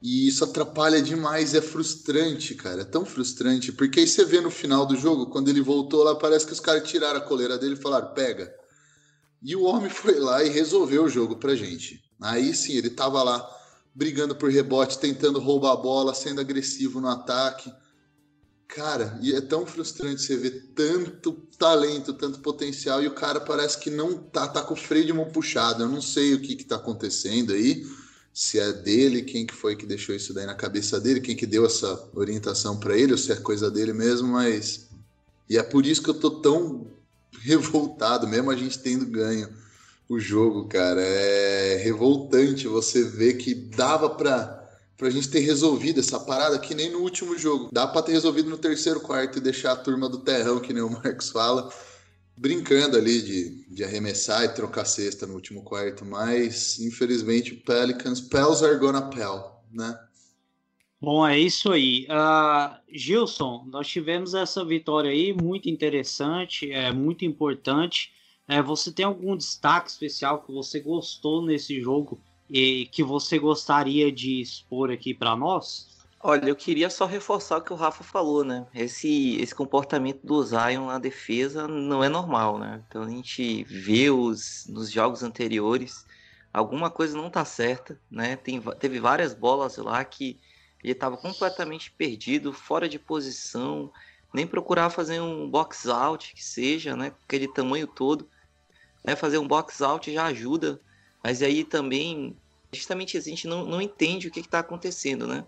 [0.00, 2.82] E isso atrapalha demais, é frustrante, cara.
[2.82, 3.70] É tão frustrante.
[3.70, 6.60] Porque aí você vê no final do jogo, quando ele voltou lá, parece que os
[6.60, 8.54] caras tiraram a coleira dele e falaram: pega.
[9.42, 12.02] E o homem foi lá e resolveu o jogo pra gente.
[12.20, 13.48] Aí sim, ele tava lá
[13.94, 17.72] brigando por rebote, tentando roubar a bola, sendo agressivo no ataque.
[18.68, 23.78] Cara, e é tão frustrante você ver tanto talento, tanto potencial, e o cara parece
[23.78, 25.82] que não tá, tá com o freio de mão puxado.
[25.82, 27.84] Eu não sei o que que tá acontecendo aí,
[28.32, 31.46] se é dele, quem que foi que deixou isso daí na cabeça dele, quem que
[31.46, 34.88] deu essa orientação para ele, ou se é coisa dele mesmo, mas.
[35.48, 36.86] E é por isso que eu tô tão
[37.42, 39.48] revoltado, mesmo a gente tendo ganho
[40.08, 41.00] o jogo, cara.
[41.00, 44.56] É revoltante você ver que dava pra
[44.96, 47.70] pra gente ter resolvido essa parada que nem no último jogo.
[47.72, 50.82] Dá pra ter resolvido no terceiro quarto e deixar a turma do terrão, que nem
[50.82, 51.72] o Marcos fala,
[52.36, 58.60] brincando ali de, de arremessar e trocar cesta no último quarto, mas infelizmente Pelicans, Pels
[58.60, 59.96] are gonna Pel, né?
[61.00, 62.06] Bom, é isso aí.
[62.10, 68.12] Uh, Gilson, nós tivemos essa vitória aí, muito interessante, é muito importante.
[68.48, 74.10] É, você tem algum destaque especial que você gostou nesse jogo e que você gostaria
[74.10, 75.98] de expor aqui para nós?
[76.20, 78.66] Olha, eu queria só reforçar o que o Rafa falou, né?
[78.74, 82.82] Esse, esse comportamento do Zion na defesa não é normal, né?
[82.88, 86.04] Então a gente vê os, nos jogos anteriores,
[86.52, 88.34] alguma coisa não tá certa, né?
[88.34, 90.40] Tem, teve várias bolas lá que
[90.82, 93.92] ele estava completamente perdido, fora de posição,
[94.32, 97.12] nem procurar fazer um box out que seja, né?
[97.24, 98.28] Aquele tamanho todo.
[99.04, 99.16] Né?
[99.16, 100.80] Fazer um box out já ajuda
[101.22, 102.36] mas aí também,
[102.72, 105.44] justamente a gente não, não entende o que está acontecendo, né?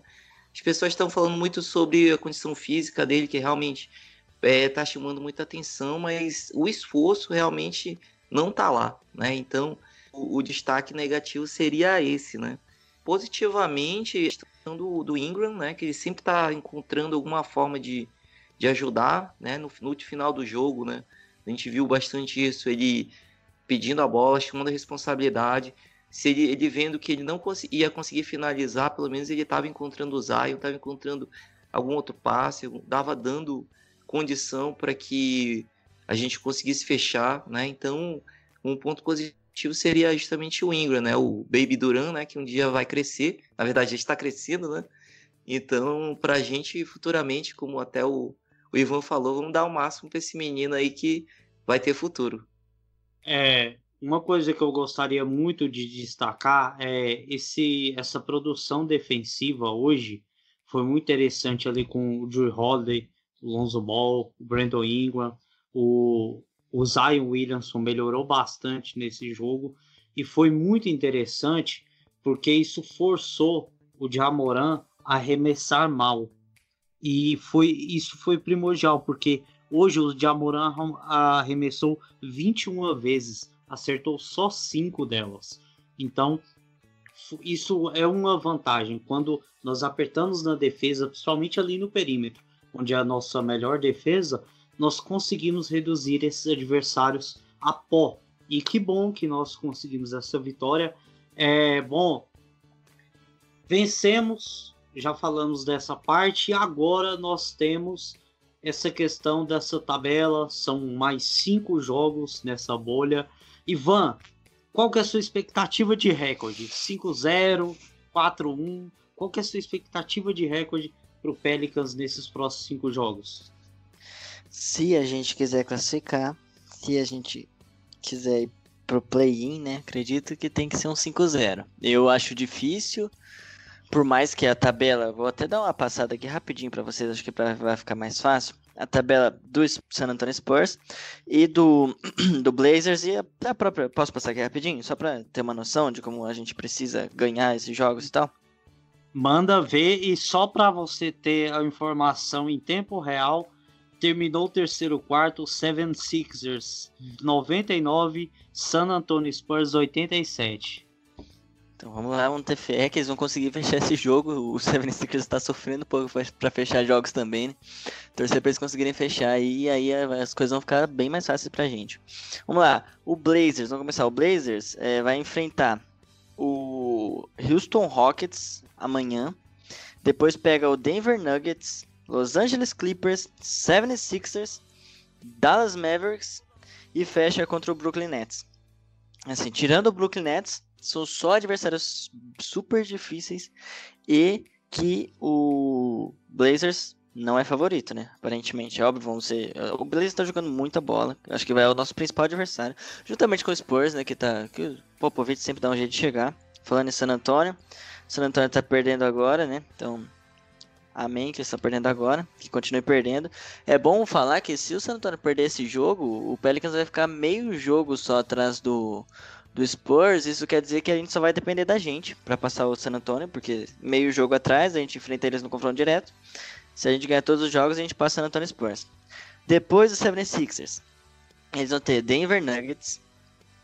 [0.53, 3.89] As pessoas estão falando muito sobre a condição física dele, que realmente
[4.35, 7.97] está é, tá chamando muita atenção, mas o esforço realmente
[8.29, 9.33] não está lá, né?
[9.33, 9.77] Então,
[10.11, 12.59] o, o, destaque negativo seria esse, né?
[13.03, 15.73] Positivamente, do, do Ingram, né?
[15.73, 18.07] Que ele sempre está encontrando alguma forma de,
[18.57, 19.57] de ajudar, né?
[19.57, 21.03] No, no final do jogo, né?
[21.45, 23.11] A gente viu bastante isso, ele
[23.67, 25.73] pedindo a bola, chamando a responsabilidade.
[26.09, 30.15] Se ele, ele vendo que ele não ia conseguir finalizar, pelo menos ele estava encontrando
[30.15, 31.27] o Zion, estava encontrando
[31.71, 33.65] algum outro passe, dava dando
[34.05, 35.65] condição para que
[36.07, 37.65] a gente conseguisse fechar, né?
[37.65, 38.21] Então,
[38.63, 39.40] um ponto positivo
[39.73, 41.15] seria justamente o Ingram, né?
[41.15, 42.25] O Baby Duran, né?
[42.25, 43.39] Que um dia vai crescer.
[43.57, 44.83] Na verdade, já está crescendo, né?
[45.45, 48.35] Então, para a gente futuramente, como até o,
[48.71, 51.25] o Ivan falou, vamos dar o máximo para esse menino aí que
[51.65, 52.47] vai ter futuro.
[53.25, 60.23] É, uma coisa que eu gostaria muito de destacar é esse, essa produção defensiva hoje
[60.65, 63.09] foi muito interessante ali com o Drew Holiday,
[63.41, 65.37] o Lonzo Ball, o Brandon Ingram,
[65.73, 69.75] o, o Zion Williamson melhorou bastante nesse jogo
[70.15, 71.85] e foi muito interessante
[72.23, 76.29] porque isso forçou o Jamoran a arremessar mal.
[77.01, 80.75] E foi isso foi primordial, porque Hoje o Jamoran
[81.07, 85.61] arremessou 21 vezes, acertou só 5 delas.
[85.97, 86.41] Então,
[87.41, 88.99] isso é uma vantagem.
[88.99, 94.43] Quando nós apertamos na defesa, principalmente ali no perímetro, onde é a nossa melhor defesa,
[94.81, 98.17] nós conseguimos reduzir esses adversários a pó.
[98.49, 100.95] E que bom que nós conseguimos essa vitória.
[101.35, 102.27] É bom,
[103.69, 108.15] vencemos, já falamos dessa parte, e agora nós temos
[108.63, 110.49] essa questão dessa tabela.
[110.49, 113.29] São mais cinco jogos nessa bolha.
[113.67, 114.17] Ivan,
[114.73, 116.67] qual que é a sua expectativa de recorde?
[116.67, 117.77] 5-0,
[118.11, 118.89] 4-1?
[119.15, 120.91] Qual que é a sua expectativa de recorde
[121.21, 123.53] para o Pelicans nesses próximos cinco jogos?
[124.51, 126.35] Se a gente quiser classificar,
[126.65, 127.47] se a gente
[128.01, 128.51] quiser ir
[128.85, 129.77] pro play-in, né?
[129.77, 131.63] Acredito que tem que ser um 5-0.
[131.81, 133.09] Eu acho difícil,
[133.89, 137.23] por mais que a tabela, vou até dar uma passada aqui rapidinho para vocês, acho
[137.23, 138.53] que pra, vai ficar mais fácil.
[138.75, 140.77] a tabela do San Antonio Spurs
[141.25, 141.97] e do,
[142.43, 143.87] do Blazers e a, a própria.
[143.87, 144.83] Posso passar aqui rapidinho?
[144.83, 148.29] Só para ter uma noção de como a gente precisa ganhar esses jogos e tal?
[149.13, 153.49] Manda ver e só para você ter a informação em tempo real,
[154.01, 160.87] terminou o terceiro quarto, Seven Sixers 99, San Antonio Spurs 87.
[161.75, 164.53] Então vamos lá, vamos fé que eles vão conseguir fechar esse jogo.
[164.53, 167.55] O Seven Sixers está sofrendo um pouco para fechar jogos também, né?
[168.15, 171.67] Torcer para eles conseguirem fechar e aí as coisas vão ficar bem mais fáceis pra
[171.67, 172.01] gente.
[172.47, 174.07] Vamos lá, o Blazers, vamos começar.
[174.07, 175.79] O Blazers é, vai enfrentar
[176.35, 179.33] o Houston Rockets amanhã.
[180.03, 184.59] Depois pega o Denver Nuggets, Los Angeles Clippers, 76ers,
[185.23, 186.43] Dallas Mavericks
[186.93, 188.45] e fecha contra o Brooklyn Nets.
[189.25, 193.49] Assim, tirando o Brooklyn Nets, são só adversários super difíceis
[194.05, 198.11] e que o Blazers não é favorito, né?
[198.15, 199.53] Aparentemente, é óbvio, vão ser.
[199.79, 201.17] O Blazers tá jogando muita bola.
[201.29, 202.75] Acho que vai o nosso principal adversário.
[203.05, 204.03] Juntamente com o Spurs, né?
[204.03, 204.49] Que tá.
[204.49, 206.35] Que o Popovich sempre dá um jeito de chegar.
[206.63, 207.55] Falando em San Antonio.
[208.05, 209.63] San Antonio tá perdendo agora, né?
[209.75, 210.05] Então.
[210.93, 213.31] Amém, que está perdendo agora, que continue perdendo.
[213.65, 217.07] É bom falar que se o San Antonio perder esse jogo, o Pelicans vai ficar
[217.07, 219.05] meio jogo só atrás do,
[219.53, 222.67] do Spurs, isso quer dizer que a gente só vai depender da gente para passar
[222.67, 226.13] o San Antonio, porque meio jogo atrás a gente enfrenta eles no confronto direto.
[226.75, 228.85] Se a gente ganhar todos os jogos, a gente passa o San Antonio Spurs.
[229.47, 230.81] Depois do 76ers,
[231.53, 232.99] eles vão ter Denver Nuggets,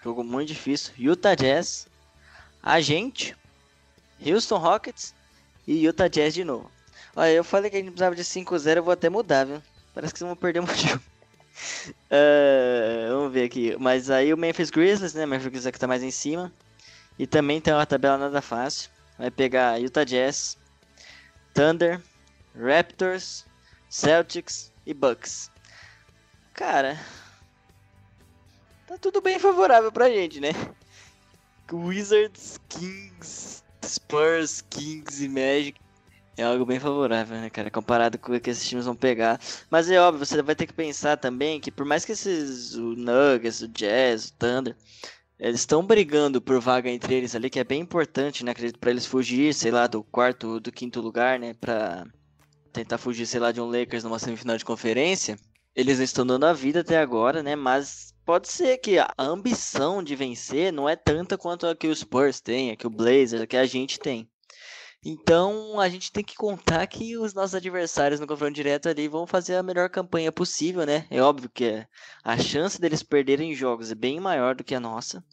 [0.02, 1.88] jogo muito difícil, Utah Jazz,
[2.64, 3.36] a gente,
[4.26, 5.14] Houston Rockets
[5.66, 6.72] e Utah Jazz de novo.
[7.18, 9.60] Olha, eu falei que a gente precisava de 5-0, eu vou até mudar, viu?
[9.92, 11.02] Parece que vão perder muito jogo.
[12.12, 13.76] Uh, vamos ver aqui.
[13.80, 15.26] Mas aí o Memphis Grizzlies, né?
[15.26, 16.54] Memphis Grizzlies é que tá mais em cima.
[17.18, 18.92] E também tem uma tabela nada fácil.
[19.18, 20.60] Vai pegar Utah Jazz,
[21.56, 22.00] Thunder,
[22.56, 23.48] Raptors,
[23.90, 25.50] Celtics e Bucks.
[26.54, 27.00] Cara,
[28.86, 30.50] tá tudo bem favorável pra gente, né?
[31.74, 35.87] Wizards, Kings, Spurs, Kings e Magic
[36.38, 37.72] é algo bem favorável, né, cara?
[37.72, 39.40] Comparado com o que esses times vão pegar.
[39.70, 42.76] Mas é óbvio, você vai ter que pensar também que por mais que esses.
[42.76, 44.76] O Nuggets, o Jazz, o Thunder.
[45.40, 48.52] Eles estão brigando por vaga entre eles ali, que é bem importante, né?
[48.52, 51.54] Acredito, pra eles fugir, sei lá, do quarto, do quinto lugar, né?
[51.54, 52.08] Pra
[52.74, 55.38] tentar fugir, sei lá, de um Lakers numa semifinal de conferência.
[55.76, 57.56] Eles estão dando a vida até agora, né?
[57.56, 61.96] Mas pode ser que a ambição de vencer não é tanta quanto a que o
[61.96, 64.28] Spurs tem, a que o Blazers, a que a gente tem.
[65.06, 69.28] Então a gente tem que contar que os nossos adversários no confronto direto ali vão
[69.28, 71.06] fazer a melhor campanha possível, né?
[71.10, 71.86] É óbvio que
[72.24, 75.24] a chance deles perderem jogos é bem maior do que a nossa.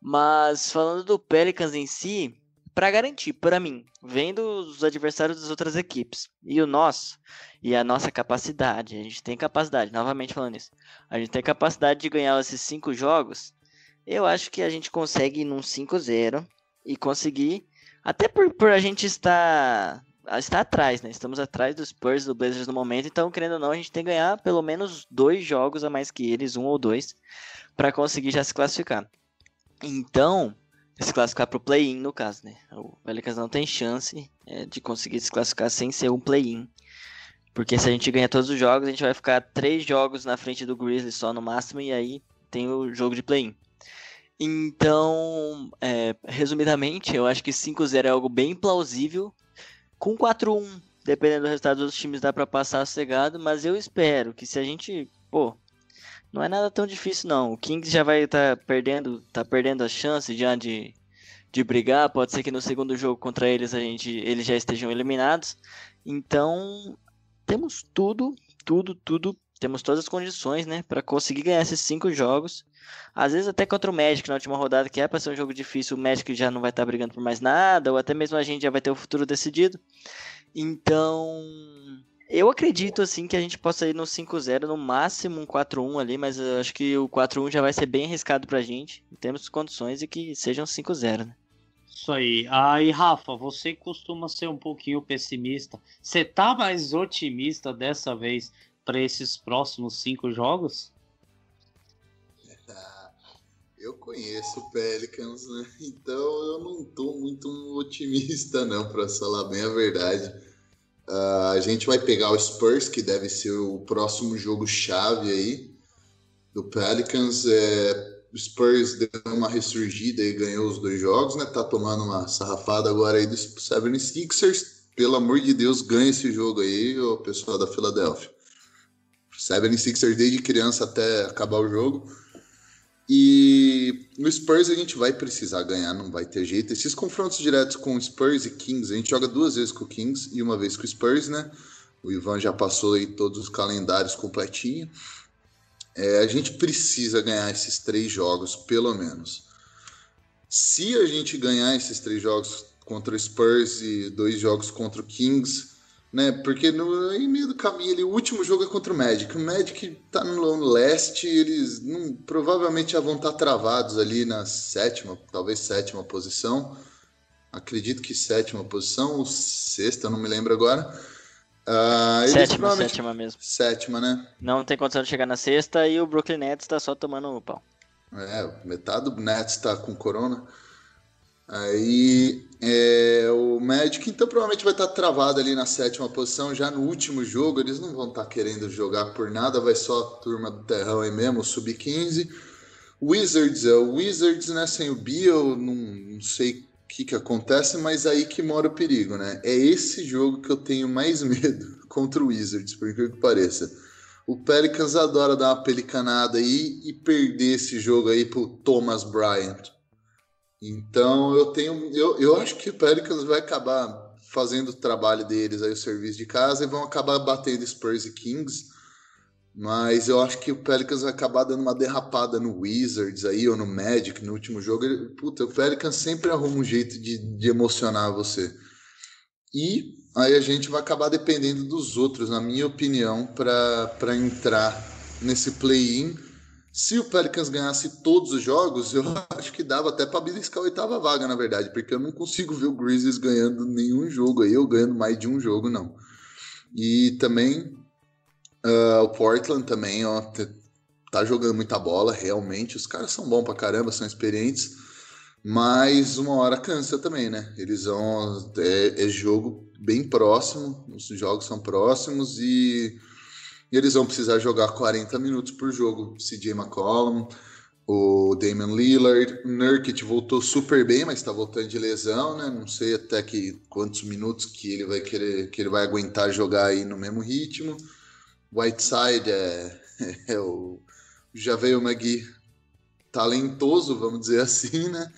[0.00, 2.34] Mas falando do Pelicans em si,
[2.74, 7.18] para garantir, para mim, vendo os adversários das outras equipes e o nosso,
[7.62, 10.70] e a nossa capacidade, a gente tem capacidade, novamente falando isso,
[11.08, 13.52] a gente tem capacidade de ganhar esses cinco jogos,
[14.06, 16.46] eu acho que a gente consegue ir num 5-0
[16.84, 17.68] e conseguir
[18.04, 20.04] até por, por a gente estar,
[20.38, 21.10] estar atrás, né?
[21.10, 24.04] Estamos atrás dos Spurs, do Blazers no momento, então, querendo ou não, a gente tem
[24.04, 27.14] que ganhar pelo menos dois jogos a mais que eles, um ou dois,
[27.76, 29.08] para conseguir já se classificar.
[29.82, 30.54] Então,
[31.00, 32.56] se classificar para o play-in, no caso, né?
[32.72, 36.68] O Pelicans não tem chance é, de conseguir se classificar sem ser um play-in.
[37.54, 40.36] Porque se a gente ganhar todos os jogos, a gente vai ficar três jogos na
[40.36, 43.54] frente do Grizzlies só no máximo, e aí tem o jogo de play-in.
[44.42, 49.34] Então, é, resumidamente, eu acho que 5-0 é algo bem plausível.
[49.98, 54.32] Com 4-1, dependendo do resultado dos outros times, dá para passar sossegado, mas eu espero
[54.32, 55.54] que se a gente, pô,
[56.32, 57.52] não é nada tão difícil não.
[57.52, 60.94] O Kings já vai estar tá perdendo, tá perdendo as chances já de,
[61.52, 62.08] de brigar.
[62.10, 65.56] Pode ser que no segundo jogo contra eles a gente, eles já estejam eliminados.
[66.06, 66.96] Então,
[67.44, 72.64] temos tudo, tudo, tudo temos todas as condições, né, para conseguir ganhar esses cinco jogos.
[73.14, 75.52] Às vezes até contra o Magic na última rodada, que é para ser um jogo
[75.52, 78.38] difícil, o Magic já não vai estar tá brigando por mais nada, ou até mesmo
[78.38, 79.78] a gente já vai ter o futuro decidido.
[80.54, 81.44] Então,
[82.28, 86.16] eu acredito assim que a gente possa ir no 5-0, no máximo um 4-1 ali,
[86.16, 89.04] mas eu acho que o 4-1 já vai ser bem arriscado pra gente.
[89.20, 91.36] Temos condições de que sejam 5-0, né?
[91.86, 92.46] Isso aí.
[92.48, 95.78] Aí, Rafa, você costuma ser um pouquinho pessimista.
[96.00, 98.52] Você tá mais otimista dessa vez
[98.90, 100.90] para esses próximos cinco jogos?
[103.78, 105.64] Eu conheço o Pelicans, né?
[105.80, 107.48] Então eu não tô muito
[107.78, 110.28] otimista, não, para falar bem a verdade.
[111.08, 115.72] Uh, a gente vai pegar o Spurs, que deve ser o próximo jogo chave aí
[116.52, 117.46] do Pelicans.
[117.46, 121.44] É, o Spurs deu uma ressurgida e ganhou os dois jogos, né?
[121.44, 124.80] Tá tomando uma sarrafada agora aí dos 76ers.
[124.96, 128.39] Pelo amor de Deus, ganha esse jogo aí, o pessoal da Filadélfia.
[129.40, 132.12] 76ers desde criança até acabar o jogo.
[133.08, 136.72] E no Spurs a gente vai precisar ganhar, não vai ter jeito.
[136.72, 140.30] Esses confrontos diretos com Spurs e Kings, a gente joga duas vezes com o Kings
[140.32, 141.50] e uma vez com o Spurs, né?
[142.02, 144.88] O Ivan já passou aí todos os calendários completinho.
[145.96, 149.44] É, a gente precisa ganhar esses três jogos, pelo menos.
[150.48, 155.04] Se a gente ganhar esses três jogos contra o Spurs e dois jogos contra o
[155.04, 155.69] Kings,
[156.12, 156.32] né?
[156.32, 159.36] Porque no em meio do caminho ali, o último jogo é contra o Magic.
[159.36, 164.44] O Magic tá no leste, eles não, provavelmente já vão estar tá travados ali na
[164.44, 166.76] sétima, talvez sétima posição.
[167.52, 170.88] Acredito que sétima posição, ou sexta, não me lembro agora.
[171.68, 172.90] Uh, sétima, provavelmente...
[172.90, 173.40] sétima mesmo.
[173.42, 174.26] Sétima, né?
[174.40, 177.40] Não tem condição de chegar na sexta e o Brooklyn Nets tá só tomando o
[177.40, 177.62] pau.
[178.12, 180.44] É, metade do Nets tá com corona.
[181.52, 186.54] Aí é, o Magic, então, provavelmente vai estar travado ali na sétima posição.
[186.54, 190.20] Já no último jogo, eles não vão estar querendo jogar por nada, vai só a
[190.22, 192.30] turma do Terrão aí mesmo, sub-15.
[193.02, 194.64] Wizards, é o Wizards, né?
[194.66, 198.74] Sem o Bill, não, não sei o que, que acontece, mas aí que mora o
[198.74, 199.40] perigo, né?
[199.42, 203.68] É esse jogo que eu tenho mais medo contra o Wizards, por incrível que pareça.
[204.24, 209.79] O Pelicans adora dar uma pelicanada aí e perder esse jogo aí pro Thomas Bryant.
[210.60, 211.90] Então eu tenho.
[211.94, 216.18] Eu, eu acho que o Pelicans vai acabar fazendo o trabalho deles aí, o serviço
[216.18, 218.66] de casa, e vão acabar batendo Spurs e Kings.
[219.54, 223.56] Mas eu acho que o Pelicans vai acabar dando uma derrapada no Wizards aí, ou
[223.56, 224.84] no Magic no último jogo.
[224.84, 228.54] Ele, puta, o Pelicans sempre arruma um jeito de, de emocionar você.
[229.52, 234.80] E aí a gente vai acabar dependendo dos outros, na minha opinião, para entrar
[235.20, 236.16] nesse play-in
[236.72, 240.64] se o Pelicans ganhasse todos os jogos, eu acho que dava até para beliscar a
[240.64, 244.56] oitava vaga, na verdade, porque eu não consigo ver o Grizzlies ganhando nenhum jogo aí,
[244.56, 245.94] ou ganhando mais de um jogo, não.
[246.76, 247.76] E também
[248.64, 250.22] uh, o Portland também, ó,
[251.10, 252.76] tá jogando muita bola, realmente.
[252.76, 254.76] Os caras são bons pra caramba, são experientes,
[255.42, 257.52] mas uma hora cansa também, né?
[257.56, 258.52] Eles vão.
[258.58, 263.00] É, é jogo bem próximo, os jogos são próximos e
[263.70, 266.16] e eles vão precisar jogar 40 minutos por jogo.
[266.18, 267.28] CJ McCollum,
[267.86, 272.48] o Damian Lillard, Nurkic voltou super bem, mas está voltando de lesão, né?
[272.48, 276.66] Não sei até que quantos minutos que ele vai querer, que ele vai aguentar jogar
[276.66, 277.76] aí no mesmo ritmo.
[278.52, 279.80] Whiteside é,
[280.28, 280.80] é o
[281.32, 282.26] já veio o Magui
[283.12, 285.12] talentoso, vamos dizer assim, né?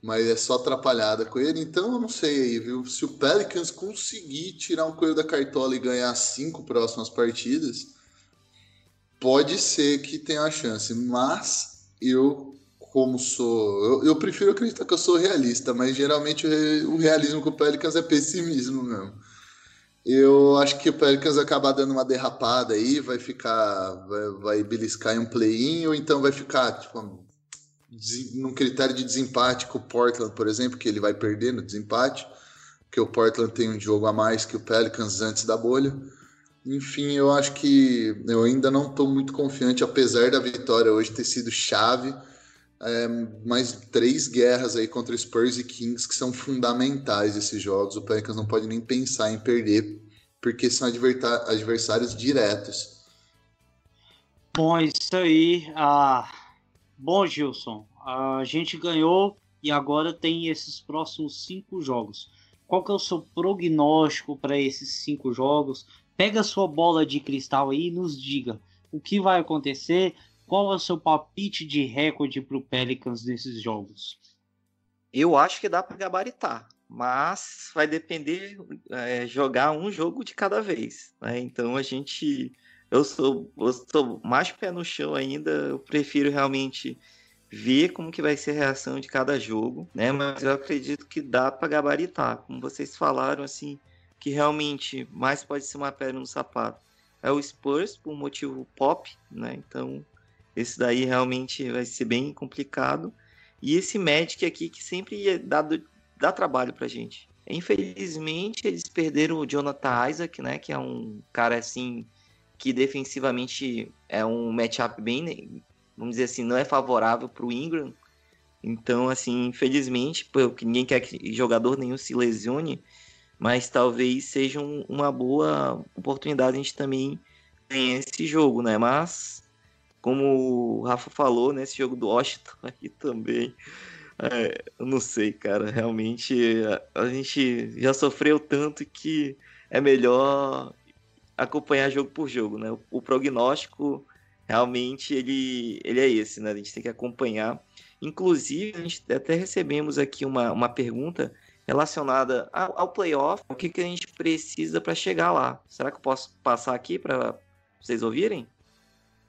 [0.00, 2.86] Mas é só atrapalhada com ele, então eu não sei aí, viu?
[2.86, 7.88] Se o Pelicans conseguir tirar um coelho da cartola e ganhar cinco próximas partidas,
[9.20, 13.84] pode ser que tenha uma chance, mas eu, como sou.
[13.84, 17.96] Eu, eu prefiro acreditar que eu sou realista, mas geralmente o, realismo com o Pelicans
[17.96, 19.12] é pessimismo mesmo.
[20.06, 23.94] Eu acho que o Pelicans acabar dando uma derrapada aí, vai ficar.
[24.06, 27.26] Vai, vai beliscar em um play-in, ou então vai ficar, tipo,
[28.34, 32.26] num critério de desempate com o Portland, por exemplo, que ele vai perder no desempate,
[32.84, 35.96] porque o Portland tem um jogo a mais que o Pelicans antes da bolha.
[36.66, 41.24] Enfim, eu acho que eu ainda não estou muito confiante, apesar da vitória hoje ter
[41.24, 42.14] sido chave.
[42.80, 43.08] É,
[43.44, 47.96] mais três guerras aí contra Spurs e Kings que são fundamentais esses jogos.
[47.96, 50.00] O Pelicans não pode nem pensar em perder,
[50.40, 52.98] porque são adversários diretos.
[54.54, 55.72] Bom, isso aí.
[55.74, 56.28] Ah,
[56.98, 62.30] bom, Gilson, a gente ganhou e agora tem esses próximos cinco jogos.
[62.66, 65.86] Qual que é o seu prognóstico para esses cinco jogos?
[66.16, 70.14] Pega a sua bola de cristal aí e nos diga o que vai acontecer,
[70.46, 74.18] qual é o seu palpite de recorde para o Pelicans nesses jogos.
[75.12, 78.58] Eu acho que dá para gabaritar, mas vai depender
[78.90, 81.14] é, jogar um jogo de cada vez.
[81.20, 81.38] Né?
[81.38, 82.52] Então a gente,
[82.90, 85.50] eu sou, eu sou mais pé no chão ainda.
[85.50, 86.98] Eu prefiro realmente
[87.50, 90.12] ver como que vai ser a reação de cada jogo, né?
[90.12, 93.78] Mas eu acredito que dá para gabaritar, como vocês falaram assim
[94.20, 96.88] que realmente mais pode ser uma pedra no sapato
[97.22, 99.54] é o Spurs, por motivo pop, né?
[99.54, 100.04] Então,
[100.54, 103.12] esse daí realmente vai ser bem complicado.
[103.60, 105.66] E esse Magic aqui que sempre dá,
[106.16, 107.28] dá trabalho pra gente.
[107.48, 110.58] Infelizmente, eles perderam o Jonathan Isaac, né?
[110.58, 112.06] Que é um cara assim
[112.58, 115.62] que defensivamente é um matchup bem,
[115.96, 117.94] vamos dizer assim, não é favorável para o Ingram.
[118.62, 122.82] Então, assim, infelizmente, porque ninguém quer que jogador nenhum se lesione,
[123.38, 127.18] mas talvez seja um, uma boa oportunidade a gente também
[127.68, 128.76] ganhar esse jogo, né?
[128.76, 129.44] Mas,
[130.00, 133.54] como o Rafa falou, né, jogo do Washington aqui também,
[134.20, 136.62] é, eu não sei, cara, realmente
[136.94, 139.36] a, a, gente já sofreu tanto que
[139.70, 140.74] é melhor
[141.38, 142.70] acompanhar jogo por jogo, né?
[142.70, 144.04] O, o prognóstico
[144.46, 146.50] realmente ele, ele é esse, né?
[146.50, 147.62] A gente tem que acompanhar.
[148.02, 151.32] Inclusive, a gente até recebemos aqui uma, uma pergunta
[151.66, 155.60] relacionada ao, ao playoff, o que, que a gente precisa para chegar lá.
[155.68, 157.38] Será que eu posso passar aqui para
[157.80, 158.48] vocês ouvirem?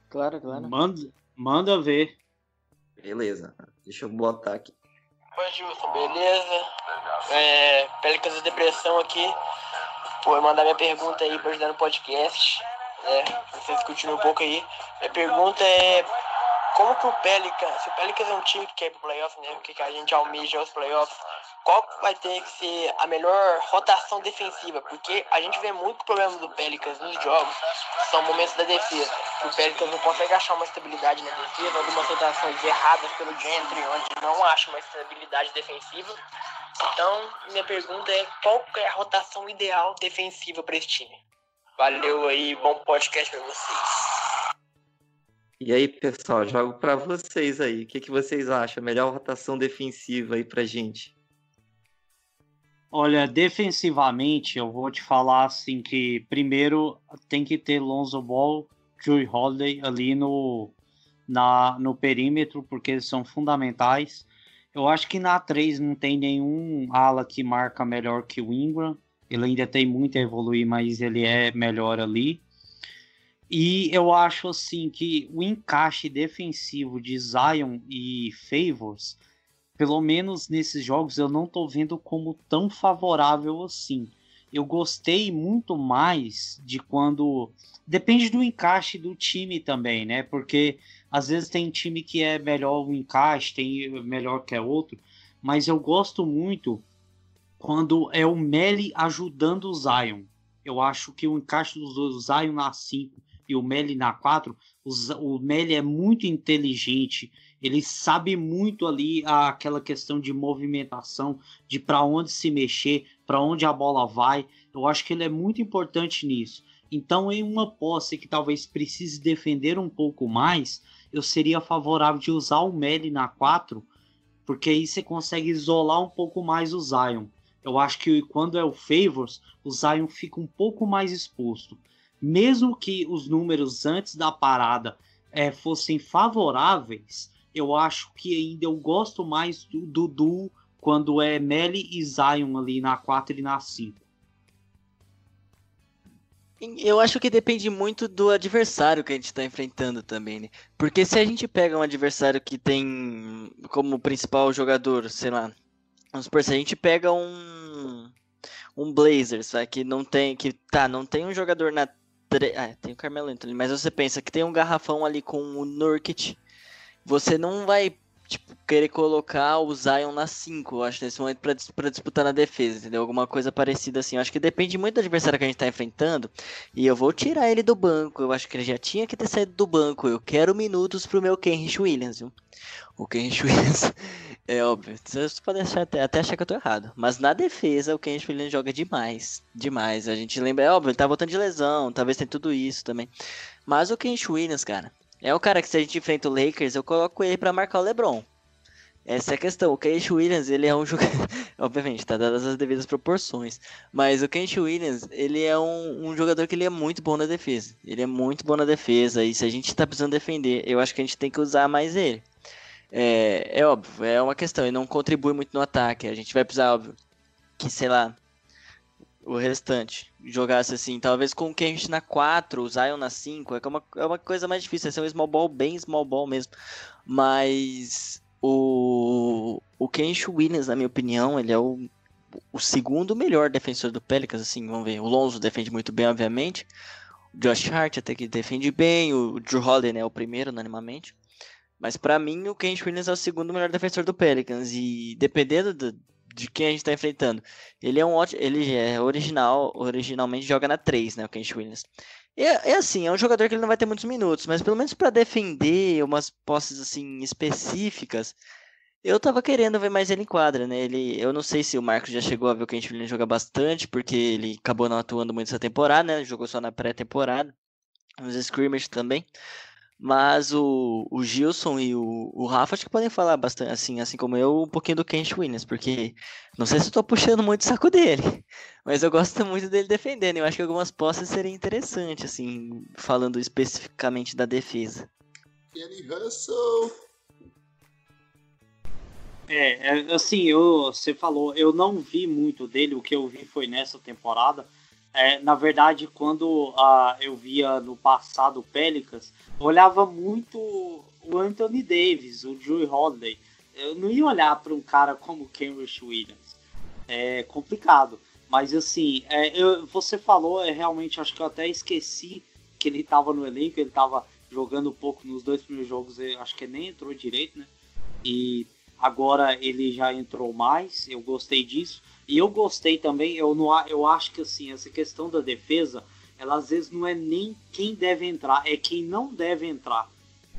[0.10, 0.68] Claro, claro.
[0.70, 2.18] Manda, manda ver.
[3.01, 3.53] Beleza,
[3.84, 4.74] deixa eu botar aqui.
[5.38, 6.66] Oi, Gilson, beleza?
[7.32, 9.26] É, Pelicans de Depressão aqui.
[10.24, 12.62] Vou mandar minha pergunta aí para ajudar no podcast.
[13.04, 13.24] Né?
[13.54, 14.64] Vocês continuam um pouco aí.
[15.00, 16.06] Minha pergunta é
[16.76, 19.40] como que o Pelicans, se o Pelicans é um time que quer ir pro playoff,
[19.42, 19.52] né?
[19.52, 21.18] O que, que a gente almeja os playoffs,
[21.64, 24.82] qual vai ter que ser a melhor rotação defensiva?
[24.82, 27.56] Porque a gente vê muito problema do Pelicans nos jogos,
[28.10, 29.14] são momentos da defesa.
[29.46, 34.22] O Pelicans não consegue achar uma estabilidade na defesa, algumas rotações erradas pelo Gentry, onde
[34.22, 36.16] não acha uma estabilidade defensiva.
[36.94, 41.30] Então, minha pergunta é qual é a rotação ideal defensiva para esse time?
[41.78, 44.19] Valeu aí, bom podcast para vocês.
[45.62, 47.84] E aí, pessoal, jogo para vocês aí.
[47.84, 48.82] O que, que vocês acham?
[48.82, 51.14] Melhor rotação defensiva aí pra gente?
[52.89, 56.97] Olha, defensivamente, eu vou te falar assim que primeiro
[57.28, 58.70] tem que ter Lonzo Ball,
[59.03, 60.72] Joey Holiday ali no,
[61.28, 64.26] na, no perímetro, porque eles são fundamentais.
[64.74, 68.97] Eu acho que na 3 não tem nenhum ala que marca melhor que o Ingram.
[69.30, 72.41] Ele ainda tem muito a evoluir, mas ele é melhor ali.
[73.50, 79.18] E eu acho assim que o encaixe defensivo de Zion e Favors
[79.80, 84.12] pelo menos nesses jogos eu não tô vendo como tão favorável assim.
[84.52, 87.50] Eu gostei muito mais de quando
[87.88, 90.22] depende do encaixe do time também, né?
[90.22, 90.80] Porque
[91.10, 95.00] às vezes tem time que é melhor o encaixe, tem melhor que é outro,
[95.41, 96.84] mas eu gosto muito
[97.58, 100.24] quando é o Meli ajudando o Zion.
[100.66, 103.16] Eu acho que o encaixe dos dois, o Zion na 5
[103.50, 109.82] e o Meli na 4, o, Meli é muito inteligente, ele sabe muito ali aquela
[109.82, 114.47] questão de movimentação, de para onde se mexer, para onde a bola vai.
[114.72, 116.64] Eu acho que ele é muito importante nisso.
[116.91, 122.32] Então, em uma posse que talvez precise defender um pouco mais, eu seria favorável de
[122.32, 123.84] usar o Meli na 4,
[124.45, 127.26] porque aí você consegue isolar um pouco mais o Zion.
[127.64, 131.78] Eu acho que quando é o Favors, o Zion fica um pouco mais exposto.
[132.22, 134.98] Mesmo que os números antes da parada
[135.32, 141.88] é, fossem favoráveis, eu acho que ainda eu gosto mais do Dudu quando é Melly
[141.92, 144.00] e Zion ali na 4 e na 5.
[146.78, 150.50] Eu acho que depende muito do adversário que a gente está enfrentando também, né?
[150.78, 155.54] Porque se a gente pega um adversário que tem como principal jogador, sei lá,
[156.12, 158.10] vamos supor, se a gente pega um
[158.76, 161.88] um Blazers, que não tem, que tá, não tem um jogador na
[162.56, 165.66] ah, tem o Carmelo Anthony, mas você pensa que tem um garrafão ali com o
[165.66, 166.38] Nurkic,
[167.06, 167.96] você não vai
[168.30, 172.78] tipo, querer colocar o Zion na 5, eu acho, nesse momento, para disputar na defesa,
[172.78, 173.02] entendeu?
[173.02, 174.16] Alguma coisa parecida assim.
[174.16, 176.30] Eu acho que depende muito do adversário que a gente tá enfrentando.
[176.76, 178.22] E eu vou tirar ele do banco.
[178.22, 180.08] Eu acho que ele já tinha que ter saído do banco.
[180.08, 182.32] Eu quero minutos pro meu Kenrich Williams, viu?
[182.96, 183.92] O Kenrich Williams,
[184.58, 184.95] é óbvio.
[185.04, 186.91] Vocês podem achar, até, até achar que eu tô errado.
[186.95, 189.43] Mas na defesa, o Kenrich Williams joga demais.
[189.54, 190.08] Demais.
[190.08, 191.91] A gente lembra, é óbvio, ele tá voltando de lesão.
[191.91, 193.10] Talvez tenha tudo isso também.
[193.66, 194.91] Mas o Kenrich Williams, cara
[195.22, 197.80] é o cara que se a gente enfrenta o Lakers, eu coloco ele para marcar
[197.80, 198.24] o LeBron.
[199.06, 199.74] Essa é a questão.
[199.74, 201.28] O Kent Williams, ele é um jogador.
[201.58, 203.60] Obviamente, tá dadas as devidas proporções.
[203.91, 207.26] Mas o Kent Williams, ele é um, um, jogador que ele é muito bom na
[207.26, 207.74] defesa.
[207.84, 209.24] Ele é muito bom na defesa.
[209.24, 211.68] E se a gente tá precisando defender, eu acho que a gente tem que usar
[211.68, 212.22] mais ele.
[212.92, 214.66] É, é óbvio, é uma questão.
[214.66, 216.08] Ele não contribui muito no ataque.
[216.08, 216.96] A gente vai precisar, óbvio,
[217.58, 218.16] que, sei lá,
[219.24, 223.68] o restante jogasse assim, talvez com o Kenrich na 4, o Zion na 5, é
[223.68, 226.54] uma, é uma coisa mais difícil, é ser um small ball bem small ball mesmo.
[227.06, 229.90] Mas o, o
[230.30, 231.90] Williams, na minha opinião, ele é o,
[232.52, 235.00] o segundo melhor defensor do Pelicans, assim, vamos ver.
[235.00, 236.66] O Lonzo defende muito bem, obviamente.
[237.34, 241.14] O Josh Hart até que defende bem, o Drew Holiday né, é o primeiro, unanimamente.
[241.80, 244.72] Mas para mim, o Kenrich Williams é o segundo melhor defensor do Pelicans.
[244.74, 245.98] E dependendo do,
[246.36, 247.42] de quem a gente tá enfrentando.
[247.82, 248.42] Ele é um ótimo.
[248.42, 251.26] Ele é original, originalmente joga na 3, né?
[251.26, 251.86] O Kent Williams.
[252.36, 254.76] É, é assim, é um jogador que ele não vai ter muitos minutos, mas pelo
[254.78, 258.34] menos para defender umas posses assim específicas,
[259.04, 260.80] eu tava querendo ver mais ele em quadra, né?
[260.80, 263.26] Ele, eu não sei se o Marcos já chegou a ver o Kent Williams jogar
[263.26, 266.24] bastante, porque ele acabou não atuando muito essa temporada, né?
[266.24, 267.54] Jogou só na pré-temporada,
[268.22, 269.26] nos scrimmage também.
[270.02, 274.16] Mas o, o Gilson e o, o Rafa acho que podem falar bastante, assim, assim
[274.16, 276.16] como eu, um pouquinho do Kent Williams, porque
[276.58, 278.22] não sei se eu tô puxando muito o saco dele,
[278.86, 280.38] mas eu gosto muito dele defendendo.
[280.38, 285.10] Eu acho que algumas posses seriam interessantes, assim, falando especificamente da defesa.
[285.74, 286.91] Kenny Russell.
[289.50, 293.43] É, é, assim, eu, você falou, eu não vi muito dele, o que eu vi
[293.43, 294.66] foi nessa temporada.
[295.14, 301.82] É, na verdade, quando uh, eu via no passado Pelicans, eu olhava muito o Anthony
[301.82, 303.38] Davis, o Drew Holiday.
[303.76, 306.57] Eu não ia olhar para um cara como o Kenrich Williams.
[307.07, 308.20] É complicado.
[308.49, 312.43] Mas assim, é, eu, você falou, é realmente, acho que eu até esqueci
[312.78, 316.55] que ele estava no elenco, ele estava jogando um pouco nos dois primeiros jogos, acho
[316.55, 317.68] que nem entrou direito, né?
[318.24, 318.66] E
[318.97, 322.01] agora ele já entrou mais, eu gostei disso.
[322.30, 326.04] E eu gostei também, eu, não, eu acho que assim, essa questão da defesa,
[326.38, 330.08] ela às vezes não é nem quem deve entrar, é quem não deve entrar.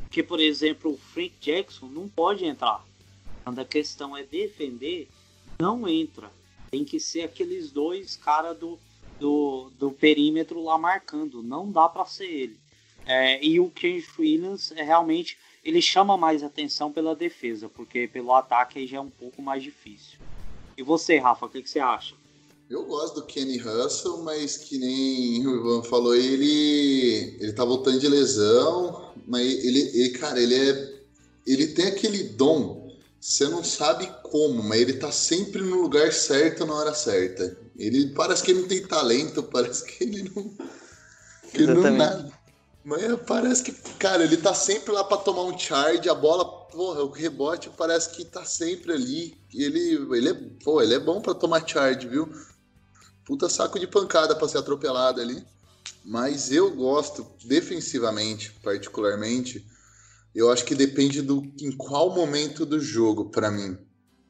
[0.03, 2.85] Porque, por exemplo, o Frank Jackson não pode entrar.
[3.45, 5.09] Quando a questão é defender,
[5.61, 6.33] não entra.
[6.73, 8.77] Tem que ser aqueles dois caras do,
[9.21, 11.41] do, do perímetro lá marcando.
[11.41, 12.59] Não dá para ser ele.
[13.07, 18.35] É, e o Ken Williams é realmente ele chama mais atenção pela defesa, porque pelo
[18.35, 20.19] ataque aí já é um pouco mais difícil.
[20.81, 22.15] E você, Rafa, o que, que você acha?
[22.71, 28.01] Eu gosto do Kenny Russell, mas que nem o Ivan falou, ele ele tá voltando
[28.01, 31.01] de lesão, mas ele, ele cara, ele é
[31.47, 32.97] ele tem aquele dom.
[33.21, 37.59] Você não sabe como, mas ele tá sempre no lugar certo na hora certa.
[37.77, 40.51] Ele parece que ele não tem talento, parece que ele não
[41.51, 42.33] que ele não nada.
[42.83, 47.03] Mas parece que, cara, ele tá sempre lá para tomar um charge, a bola, porra,
[47.03, 49.37] o rebote parece que tá sempre ali.
[49.53, 52.29] Ele, ele, é, pô, ele é bom para tomar charge, viu?
[53.25, 55.45] Puta saco de pancada para ser atropelado ali.
[56.05, 59.67] Mas eu gosto, defensivamente, particularmente,
[60.35, 63.77] eu acho que depende do em qual momento do jogo, para mim.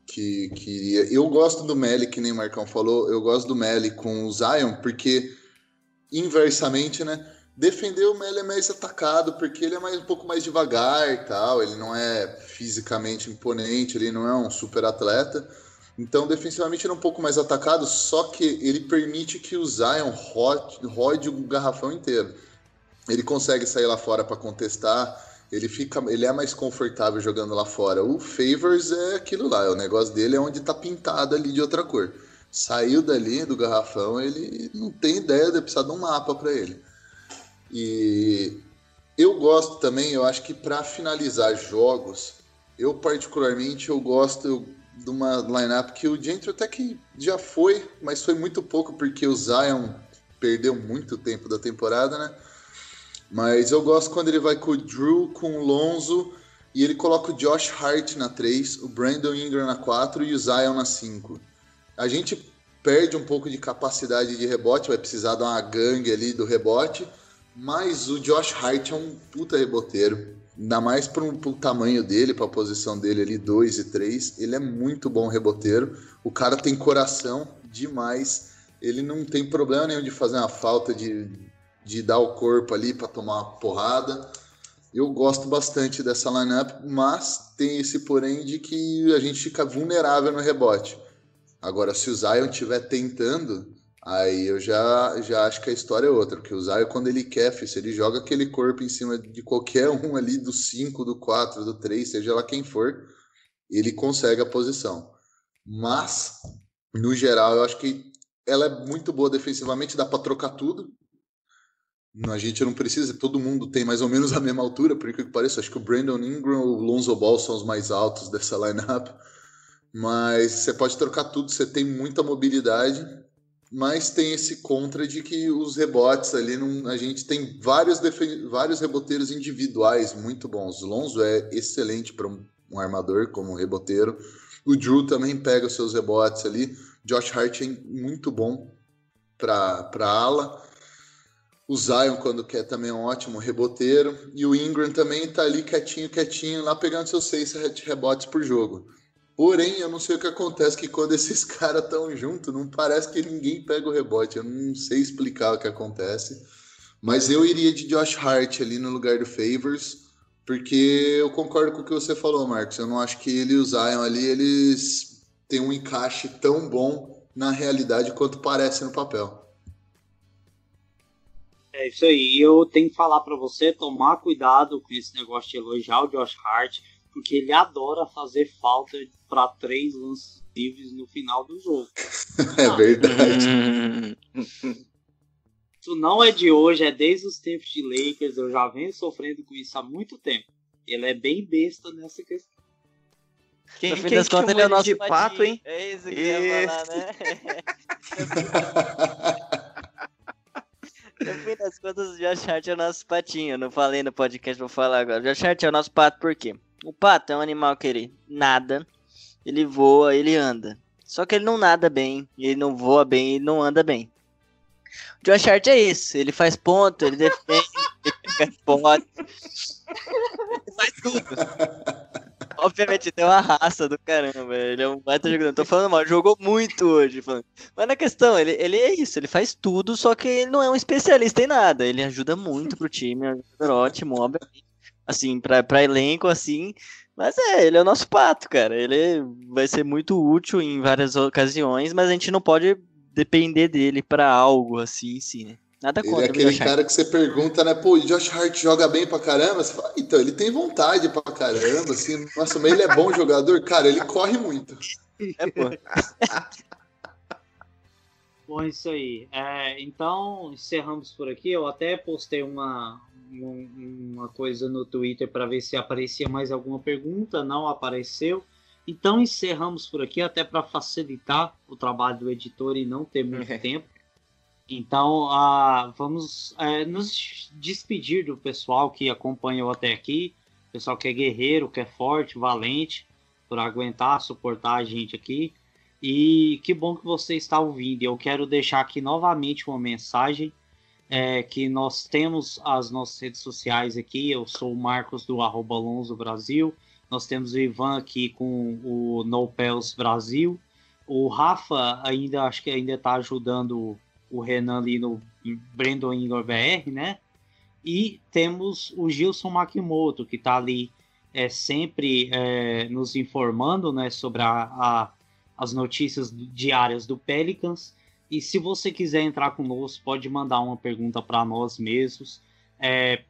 [0.07, 3.93] Que, que eu gosto do Melly, que nem o Marcão falou, eu gosto do Melly
[3.93, 5.33] com o Zion, porque
[6.11, 7.25] inversamente, né?
[7.61, 11.19] Defender o Melo é mais atacado, porque ele é mais, um pouco mais devagar e
[11.27, 15.47] tal, ele não é fisicamente imponente, ele não é um super atleta.
[15.99, 20.09] Então, defensivamente, ele é um pouco mais atacado, só que ele permite que o Zion
[20.09, 22.35] rode, o garrafão inteiro.
[23.07, 27.67] Ele consegue sair lá fora para contestar, ele fica, ele é mais confortável jogando lá
[27.67, 28.03] fora.
[28.03, 31.83] O Favors é aquilo lá, o negócio dele é onde tá pintado ali de outra
[31.83, 32.11] cor.
[32.51, 36.89] Saiu dali do garrafão, ele não tem ideia de precisar de um mapa para ele.
[37.73, 38.61] E
[39.17, 42.35] eu gosto também, eu acho que para finalizar jogos,
[42.79, 44.67] eu particularmente eu gosto
[44.97, 49.27] de uma lineup que o Gentry até que já foi, mas foi muito pouco porque
[49.27, 49.89] o Zion
[50.39, 52.35] perdeu muito tempo da temporada, né?
[53.31, 56.33] Mas eu gosto quando ele vai com o Drew, com o Lonzo
[56.75, 60.39] e ele coloca o Josh Hart na 3, o Brandon Ingram na 4 e o
[60.39, 61.41] Zion na 5.
[61.97, 62.53] A gente
[62.83, 67.07] perde um pouco de capacidade de rebote, vai precisar dar uma gangue ali do rebote,
[67.55, 70.37] mas o Josh Hart é um puta reboteiro.
[70.59, 74.39] Ainda mais para o tamanho dele, para a posição dele ali, 2 e 3.
[74.39, 75.97] Ele é muito bom reboteiro.
[76.23, 78.51] O cara tem coração demais.
[78.81, 81.29] Ele não tem problema nenhum de fazer uma falta, de,
[81.85, 84.31] de dar o corpo ali para tomar uma porrada.
[84.93, 90.33] Eu gosto bastante dessa lineup, mas tem esse porém de que a gente fica vulnerável
[90.33, 90.99] no rebote.
[91.63, 93.67] Agora, se o Zion estiver tentando,
[94.03, 97.23] Aí eu já, já acho que a história é outra, porque o Zion, quando ele
[97.23, 101.19] quer, se ele joga aquele corpo em cima de qualquer um ali do 5, do
[101.19, 103.07] 4, do 3, seja lá quem for,
[103.71, 105.13] ele consegue a posição.
[105.67, 106.33] Mas,
[106.95, 108.11] no geral, eu acho que
[108.47, 110.91] ela é muito boa defensivamente, dá para trocar tudo.
[112.29, 115.25] A gente não precisa, todo mundo tem mais ou menos a mesma altura, por que
[115.25, 115.61] pareça.
[115.61, 119.09] Acho que o Brandon Ingram o Lonzo Ball são os mais altos dessa lineup.
[119.93, 123.05] Mas você pode trocar tudo, você tem muita mobilidade
[123.71, 128.01] mas tem esse contra de que os rebotes ali, não, a gente tem vários,
[128.51, 130.83] vários reboteiros individuais muito bons.
[130.83, 134.19] Lonzo é excelente para um, um, armador como reboteiro.
[134.65, 136.77] O Drew também pega os seus rebotes ali.
[137.05, 138.75] Josh Hart é muito bom
[139.39, 140.69] para ala.
[141.69, 144.19] O Zion, quando quer, também é um ótimo reboteiro.
[144.35, 147.53] E o Ingram também está ali quietinho, quietinho, lá pegando seus seis
[147.85, 148.89] rebotes por jogo.
[149.41, 153.11] Porém, eu não sei o que acontece que quando esses caras estão juntos, não parece
[153.11, 154.37] que ninguém pega o rebote.
[154.37, 156.47] Eu não sei explicar o que acontece.
[157.01, 160.11] Mas eu iria de Josh Hart ali no lugar do Favors,
[160.45, 162.77] porque eu concordo com o que você falou, Marcos.
[162.77, 167.27] Eu não acho que ele e o Zion ali, eles têm um encaixe tão bom
[167.35, 169.51] na realidade quanto parece no papel.
[171.73, 172.39] É isso aí.
[172.39, 176.37] Eu tenho que falar para você tomar cuidado com esse negócio de elogiar o Josh
[176.45, 176.81] Hart,
[177.13, 178.99] porque ele adora fazer falta
[179.29, 181.89] para três lances livres no final do jogo.
[182.59, 184.19] é verdade.
[185.81, 188.37] Isso não é de hoje, é desde os tempos de Lakers.
[188.37, 190.53] Eu já venho sofrendo com isso há muito tempo.
[190.87, 192.61] Ele é bem besta nessa questão.
[193.79, 195.59] Quem, no fim das contas, ele é o nosso de pato, hein?
[195.65, 197.07] É isso que eu ia falar, né?
[201.21, 203.55] no fim das contas, o Josh Hart é o nosso patinho.
[203.55, 205.21] Eu não falei no podcast, vou falar agora.
[205.21, 206.55] O Josh Hart é o nosso pato por quê?
[206.85, 208.87] O pato é um animal que ele nada,
[209.45, 210.79] ele voa, ele anda.
[211.05, 214.11] Só que ele não nada bem, ele não voa bem, ele não anda bem.
[215.21, 217.69] O Josh Hart é isso, ele faz ponto, ele defende,
[218.05, 219.07] ele pega ponto.
[219.19, 222.10] Ele faz tudo.
[222.59, 225.53] Obviamente tem uma raça do caramba, ele é um baita jogador.
[225.53, 227.23] Tô falando mal, jogou muito hoje.
[227.23, 227.45] Falando.
[227.77, 230.71] Mas na questão, ele, ele é isso, ele faz tudo, só que ele não é
[230.71, 231.87] um especialista em nada.
[231.87, 234.65] Ele ajuda muito pro time, é um jogador ótimo, obviamente.
[235.07, 236.75] Assim, pra, pra elenco, assim.
[237.17, 238.75] Mas é, ele é o nosso pato, cara.
[238.75, 242.77] Ele vai ser muito útil em várias ocasiões, mas a gente não pode
[243.13, 245.59] depender dele para algo assim, sim, né?
[245.83, 246.19] Nada contra.
[246.19, 247.73] Ele é aquele cara que você pergunta, né?
[247.75, 249.65] Pô, o Josh Hart joga bem pra caramba?
[249.65, 252.27] Você fala, então, ele tem vontade pra caramba, assim.
[252.37, 253.59] Nossa, mas ele é bom jogador?
[253.63, 254.77] Cara, ele corre muito.
[255.39, 255.71] É, pô.
[258.47, 259.29] Bom, isso aí.
[259.31, 261.53] É, então, encerramos por aqui.
[261.53, 263.01] Eu até postei uma,
[263.31, 267.45] uma coisa no Twitter para ver se aparecia mais alguma pergunta.
[267.45, 268.43] Não apareceu.
[268.89, 273.47] Então, encerramos por aqui, até para facilitar o trabalho do editor e não ter muito
[273.63, 273.87] tempo.
[274.73, 280.33] Então, uh, vamos uh, nos despedir do pessoal que acompanhou até aqui,
[280.71, 283.05] pessoal que é guerreiro, que é forte, valente,
[283.49, 285.53] por aguentar, suportar a gente aqui.
[286.01, 288.05] E que bom que você está ouvindo.
[288.05, 290.53] Eu quero deixar aqui novamente uma mensagem
[291.11, 294.31] é, que nós temos as nossas redes sociais aqui.
[294.31, 296.73] Eu sou o Marcos do arroba Alonso Brasil.
[297.11, 300.61] Nós temos o Ivan aqui com o No Pels Brasil.
[301.09, 303.99] O Rafa ainda acho que ainda está ajudando
[304.31, 305.21] o Renan ali no
[305.75, 307.19] Brandon Ingram BR, né?
[307.85, 310.91] E temos o Gilson Makimoto, que está ali
[311.33, 315.13] é, sempre é, nos informando né, sobre a, a,
[315.57, 317.95] as notícias diárias do Pelicans.
[318.31, 322.43] E se você quiser entrar conosco, pode mandar uma pergunta para nós mesmos.
[322.79, 323.25] É,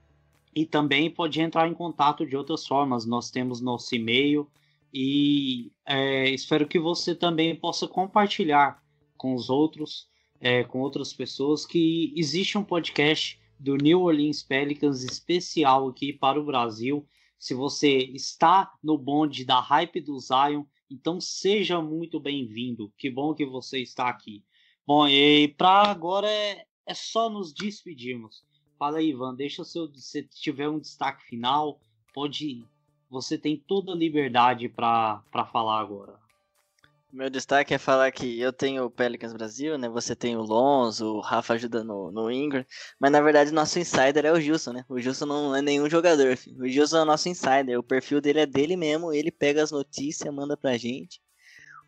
[0.55, 3.07] e também pode entrar em contato de outras formas.
[3.07, 4.49] Nós temos nosso e-mail
[4.93, 8.83] e é, espero que você também possa compartilhar
[9.17, 10.09] com os outros
[10.41, 16.41] é, com outras pessoas que existe um podcast do New Orleans Pelicans especial aqui para
[16.41, 17.07] o Brasil.
[17.39, 22.93] Se você está no bonde da hype do Zion, então seja muito bem-vindo.
[22.97, 24.43] Que bom que você está aqui.
[24.87, 28.43] Bom, e para agora é, é só nos despedirmos.
[28.79, 31.79] Fala aí, Ivan, deixa seu, se tiver um destaque final,
[32.15, 32.65] pode.
[33.11, 35.23] Você tem toda a liberdade para
[35.53, 36.19] falar agora.
[37.13, 39.89] Meu destaque é falar que eu tenho o Pelicans Brasil, né?
[39.89, 42.65] Você tem o Lonzo, o Rafa ajuda no, no Ingram.
[43.01, 44.85] Mas na verdade nosso insider é o Gilson, né?
[44.89, 46.63] O Gilson não é nenhum jogador, filho.
[46.63, 47.77] O Gilson é o nosso insider.
[47.77, 49.13] O perfil dele é dele mesmo.
[49.13, 51.21] Ele pega as notícias, manda pra gente.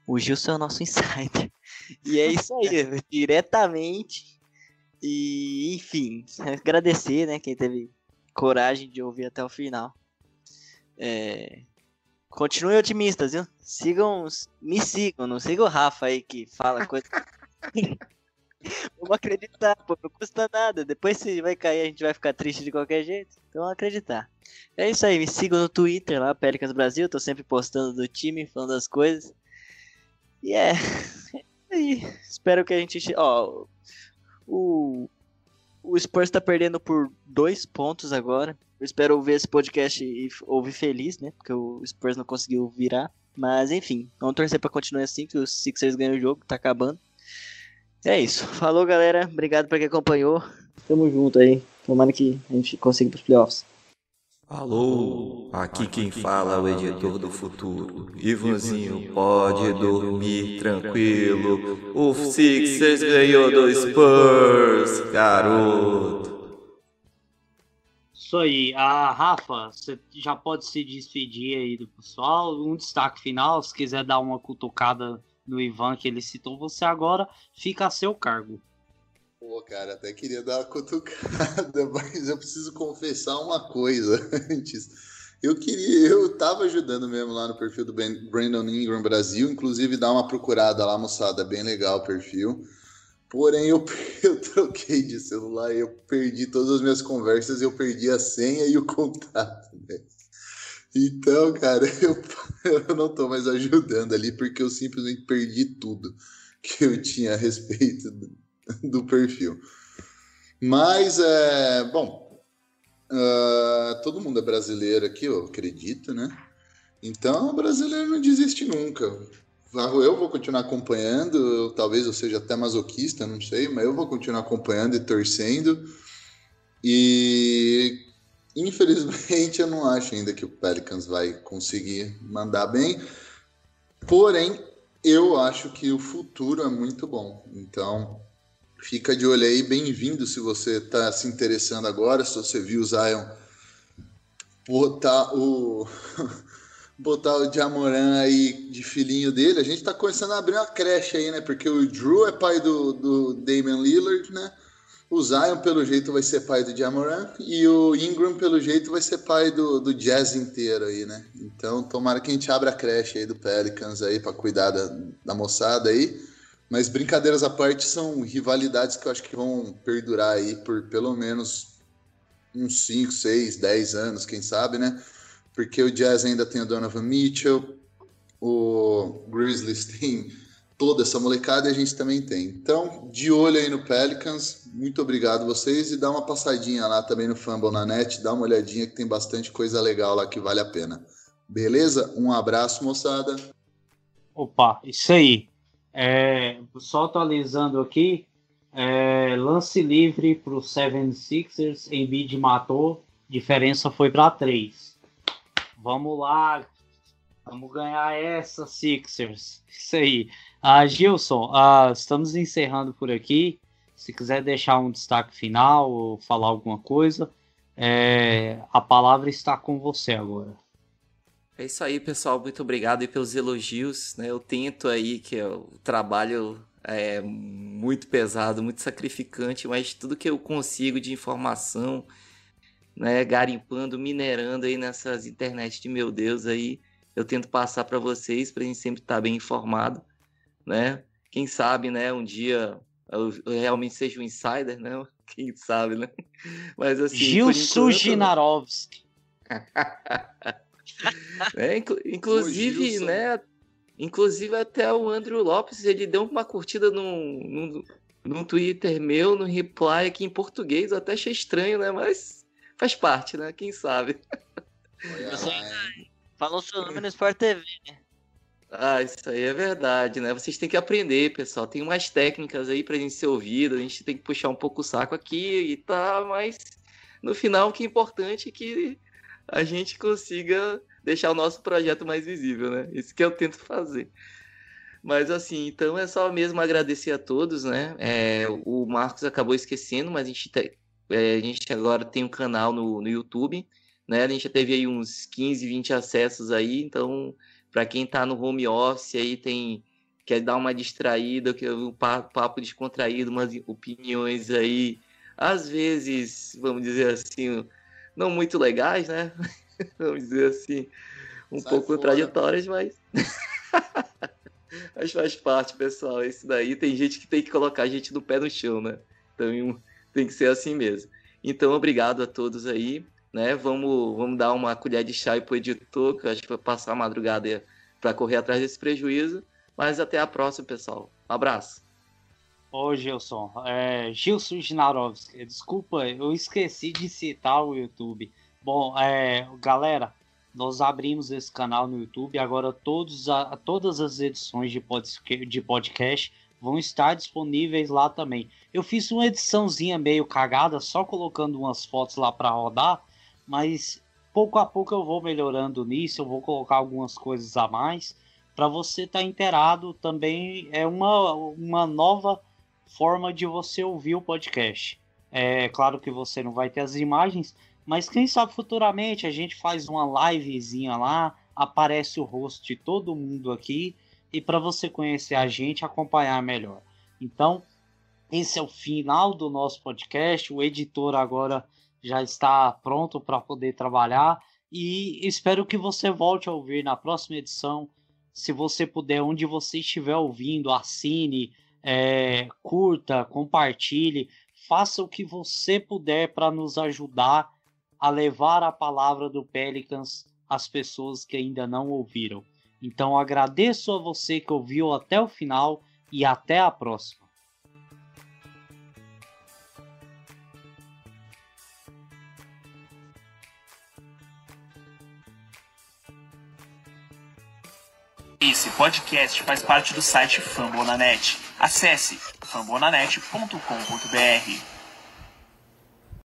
[0.06, 1.52] O Gilson é o nosso insider.
[2.04, 4.40] E é isso aí, diretamente.
[5.00, 7.38] E enfim, agradecer, né?
[7.38, 7.90] Quem teve
[8.34, 9.94] coragem de ouvir até o final.
[10.98, 11.62] É,
[12.32, 13.46] Continuem otimistas, viu?
[13.60, 14.26] Sigam,
[14.60, 17.04] me sigam, não sigam o Rafa aí que fala coisa.
[18.98, 20.82] Vamos acreditar, pô, não custa nada.
[20.82, 23.36] Depois se vai cair, a gente vai ficar triste de qualquer jeito.
[23.50, 24.30] Então acreditar.
[24.78, 27.06] É isso aí, me sigam no Twitter lá, Pelicans Brasil.
[27.06, 29.34] Tô sempre postando do time, falando das coisas.
[30.42, 30.72] E é.
[31.74, 33.14] E espero que a gente.
[33.16, 33.64] Ó,
[34.46, 35.08] o.
[35.82, 38.56] O Spurs tá perdendo por dois pontos agora.
[38.82, 41.32] Eu espero ouvir esse podcast e ouvir feliz, né?
[41.38, 43.12] Porque o Spurs não conseguiu virar.
[43.36, 46.98] Mas enfim, vamos torcer para continuar assim, que os Sixers ganham o jogo, tá acabando.
[48.04, 48.44] É isso.
[48.44, 49.30] Falou, galera.
[49.32, 50.42] Obrigado para quem acompanhou.
[50.88, 51.62] Tamo junto aí.
[51.86, 53.64] Tomara que a gente consiga pros playoffs.
[54.48, 58.10] Alô, aqui quem fala é o editor do futuro.
[58.16, 61.78] Ivanzinho pode dormir tranquilo.
[61.94, 66.31] O Sixers ganhou do Spurs, garoto.
[68.32, 68.72] Isso aí.
[68.72, 72.58] A Rafa, você já pode se despedir aí do pessoal.
[72.66, 77.28] Um destaque final, se quiser dar uma cutucada no Ivan que ele citou você agora,
[77.52, 78.58] fica a seu cargo.
[79.38, 84.18] Pô, cara, até queria dar uma cutucada, mas eu preciso confessar uma coisa
[84.50, 84.88] antes.
[85.42, 90.10] Eu queria, eu tava ajudando mesmo lá no perfil do Brandon Ingram Brasil, inclusive dá
[90.10, 92.64] uma procurada lá, moçada, bem legal o perfil
[93.32, 93.82] Porém, eu,
[94.22, 98.76] eu troquei de celular, eu perdi todas as minhas conversas, eu perdi a senha e
[98.76, 99.74] o contato.
[99.88, 99.98] Né?
[100.94, 102.22] Então, cara, eu,
[102.88, 106.14] eu não tô mais ajudando ali porque eu simplesmente perdi tudo
[106.62, 108.30] que eu tinha a respeito do,
[108.84, 109.58] do perfil.
[110.60, 112.44] Mas, é, bom,
[113.10, 116.28] uh, todo mundo é brasileiro aqui, eu acredito, né?
[117.02, 119.10] Então, o brasileiro não desiste nunca.
[119.74, 124.40] Eu vou continuar acompanhando, talvez eu seja até masoquista, não sei, mas eu vou continuar
[124.40, 125.88] acompanhando e torcendo.
[126.84, 128.06] E
[128.54, 133.00] infelizmente eu não acho ainda que o Pelicans vai conseguir mandar bem.
[134.06, 134.60] Porém,
[135.02, 137.48] eu acho que o futuro é muito bom.
[137.54, 138.20] Então,
[138.78, 142.84] fica de olho aí, bem-vindo se você está se interessando agora, se você viu o
[142.84, 143.24] Zion
[144.68, 145.88] botar o
[147.02, 151.16] botar o Jamoran aí de filhinho dele, a gente está começando a abrir uma creche
[151.16, 151.40] aí, né?
[151.40, 154.52] Porque o Drew é pai do, do Damian Lillard, né?
[155.10, 159.02] O Zion, pelo jeito, vai ser pai do Jamoran e o Ingram, pelo jeito, vai
[159.02, 161.26] ser pai do, do Jazz inteiro aí, né?
[161.34, 164.96] Então, tomara que a gente abra a creche aí do Pelicans aí para cuidar da,
[165.24, 166.18] da moçada aí.
[166.70, 171.14] Mas brincadeiras à parte, são rivalidades que eu acho que vão perdurar aí por pelo
[171.14, 171.72] menos
[172.54, 175.02] uns 5, 6, 10 anos, quem sabe, né?
[175.54, 177.76] Porque o Jazz ainda tem o Donovan Mitchell,
[178.40, 180.30] o Grizzlies tem
[180.76, 182.46] toda essa molecada e a gente também tem.
[182.46, 187.28] Então, de olho aí no Pelicans, muito obrigado vocês e dá uma passadinha lá também
[187.28, 190.58] no Fumble na net, dá uma olhadinha que tem bastante coisa legal lá que vale
[190.58, 191.04] a pena.
[191.48, 192.12] Beleza?
[192.16, 193.36] Um abraço, moçada.
[194.34, 195.48] Opa, isso aí.
[195.94, 198.26] É, só atualizando aqui,
[198.72, 204.91] é, lance livre para o 76ers, Embiid matou, diferença foi para 3.
[205.82, 206.64] Vamos lá.
[207.44, 209.62] Vamos ganhar essa, Sixers.
[209.68, 210.30] Isso aí.
[210.62, 213.58] Ah, Gilson, ah, estamos encerrando por aqui.
[213.96, 217.30] Se quiser deixar um destaque final ou falar alguma coisa,
[217.76, 220.56] é, a palavra está com você agora.
[221.58, 222.38] É isso aí, pessoal.
[222.38, 224.16] Muito obrigado pelos elogios.
[224.16, 224.30] Né?
[224.30, 230.38] Eu tento aí que o trabalho é muito pesado, muito sacrificante, mas tudo que eu
[230.38, 232.04] consigo de informação,
[232.96, 236.80] né, garimpando, minerando aí nessas internet de meu Deus aí,
[237.14, 240.02] eu tento passar para vocês para a gente sempre estar tá bem informado,
[240.64, 241.02] né?
[241.30, 242.78] Quem sabe, né, um dia
[243.10, 244.92] eu realmente seja um insider, né?
[245.26, 246.08] Quem sabe, né?
[246.76, 249.04] Mas assim, Gilson Ginarovski.
[251.56, 251.76] é,
[252.06, 253.38] inclusive, né,
[253.98, 257.84] inclusive até o Andrew Lopes, ele deu uma curtida no, no,
[258.24, 261.90] no Twitter meu, no reply aqui em português, eu até achei estranho, né?
[261.90, 262.41] Mas
[262.82, 263.52] faz parte, né?
[263.52, 264.18] Quem sabe?
[266.36, 267.98] Falou seu nome no Sport TV, né?
[268.72, 270.32] Ah, isso aí é verdade, né?
[270.32, 271.66] Vocês têm que aprender, pessoal.
[271.66, 274.80] Tem umas técnicas aí pra gente ser ouvido, a gente tem que puxar um pouco
[274.80, 276.58] o saco aqui e tá, mas
[277.22, 278.98] no final o que é importante é que
[279.46, 282.88] a gente consiga deixar o nosso projeto mais visível, né?
[282.92, 284.10] Isso que eu tento fazer.
[285.04, 287.94] Mas assim, então é só mesmo agradecer a todos, né?
[287.98, 290.50] É, o Marcos acabou esquecendo, mas a gente
[291.12, 293.66] é, a gente agora tem um canal no, no YouTube,
[294.06, 294.24] né?
[294.24, 297.34] A gente já teve aí uns 15, 20 acessos aí, então
[297.70, 299.82] para quem está no home office aí tem
[300.24, 305.00] quer dar uma distraída, que um papo descontraído, umas opiniões aí,
[305.36, 307.66] às vezes, vamos dizer assim,
[308.14, 309.32] não muito legais, né?
[309.98, 310.86] vamos dizer assim,
[311.50, 311.98] um Sai pouco fora.
[311.98, 312.94] contraditórias, mas
[314.94, 316.24] mas faz parte, pessoal.
[316.24, 318.98] Isso daí tem gente que tem que colocar a gente do pé no chão, né?
[319.34, 319.52] Então,
[320.12, 321.10] tem que ser assim mesmo.
[321.42, 323.54] Então, obrigado a todos aí, né?
[323.54, 326.58] Vamos, vamos dar uma colher de chá para o editor, que eu acho que vai
[326.58, 327.64] passar a madrugada
[328.00, 329.42] para correr atrás desse prejuízo.
[329.76, 331.10] Mas até a próxima, pessoal.
[331.28, 331.82] Um abraço.
[332.70, 338.32] Ô, Gilson, é, Gilson Ginarovski, desculpa, eu esqueci de citar o YouTube.
[338.62, 340.14] Bom, é, galera,
[340.54, 344.82] nós abrimos esse canal no YouTube, agora todos a, todas as edições de,
[345.46, 346.32] de podcast
[346.62, 348.48] vão estar disponíveis lá também.
[348.72, 353.02] Eu fiz uma ediçãozinha meio cagada, só colocando umas fotos lá para rodar,
[353.44, 354.00] mas
[354.32, 358.16] pouco a pouco eu vou melhorando nisso, eu vou colocar algumas coisas a mais
[358.54, 362.40] para você estar tá inteirado também é uma, uma nova
[362.86, 365.00] forma de você ouvir o podcast.
[365.30, 367.56] É claro que você não vai ter as imagens,
[367.86, 373.16] mas quem sabe futuramente a gente faz uma livezinha lá, aparece o rosto de todo
[373.16, 373.96] mundo aqui
[374.32, 376.82] e para você conhecer a gente, acompanhar melhor.
[377.20, 377.62] Então,
[378.30, 380.52] esse é o final do nosso podcast.
[380.52, 381.64] O editor agora
[382.02, 384.40] já está pronto para poder trabalhar
[384.72, 387.88] e espero que você volte a ouvir na próxima edição.
[388.32, 391.52] Se você puder, onde você estiver ouvindo, assine,
[391.82, 394.30] é, curta, compartilhe,
[394.66, 397.50] faça o que você puder para nos ajudar
[398.00, 402.42] a levar a palavra do Pelicans às pessoas que ainda não ouviram.
[402.82, 407.22] Então agradeço a você que ouviu até o final e até a próxima.
[418.40, 421.38] Esse podcast faz parte do site Fambonanet.
[421.60, 424.71] Acesse fambonanet.com.br.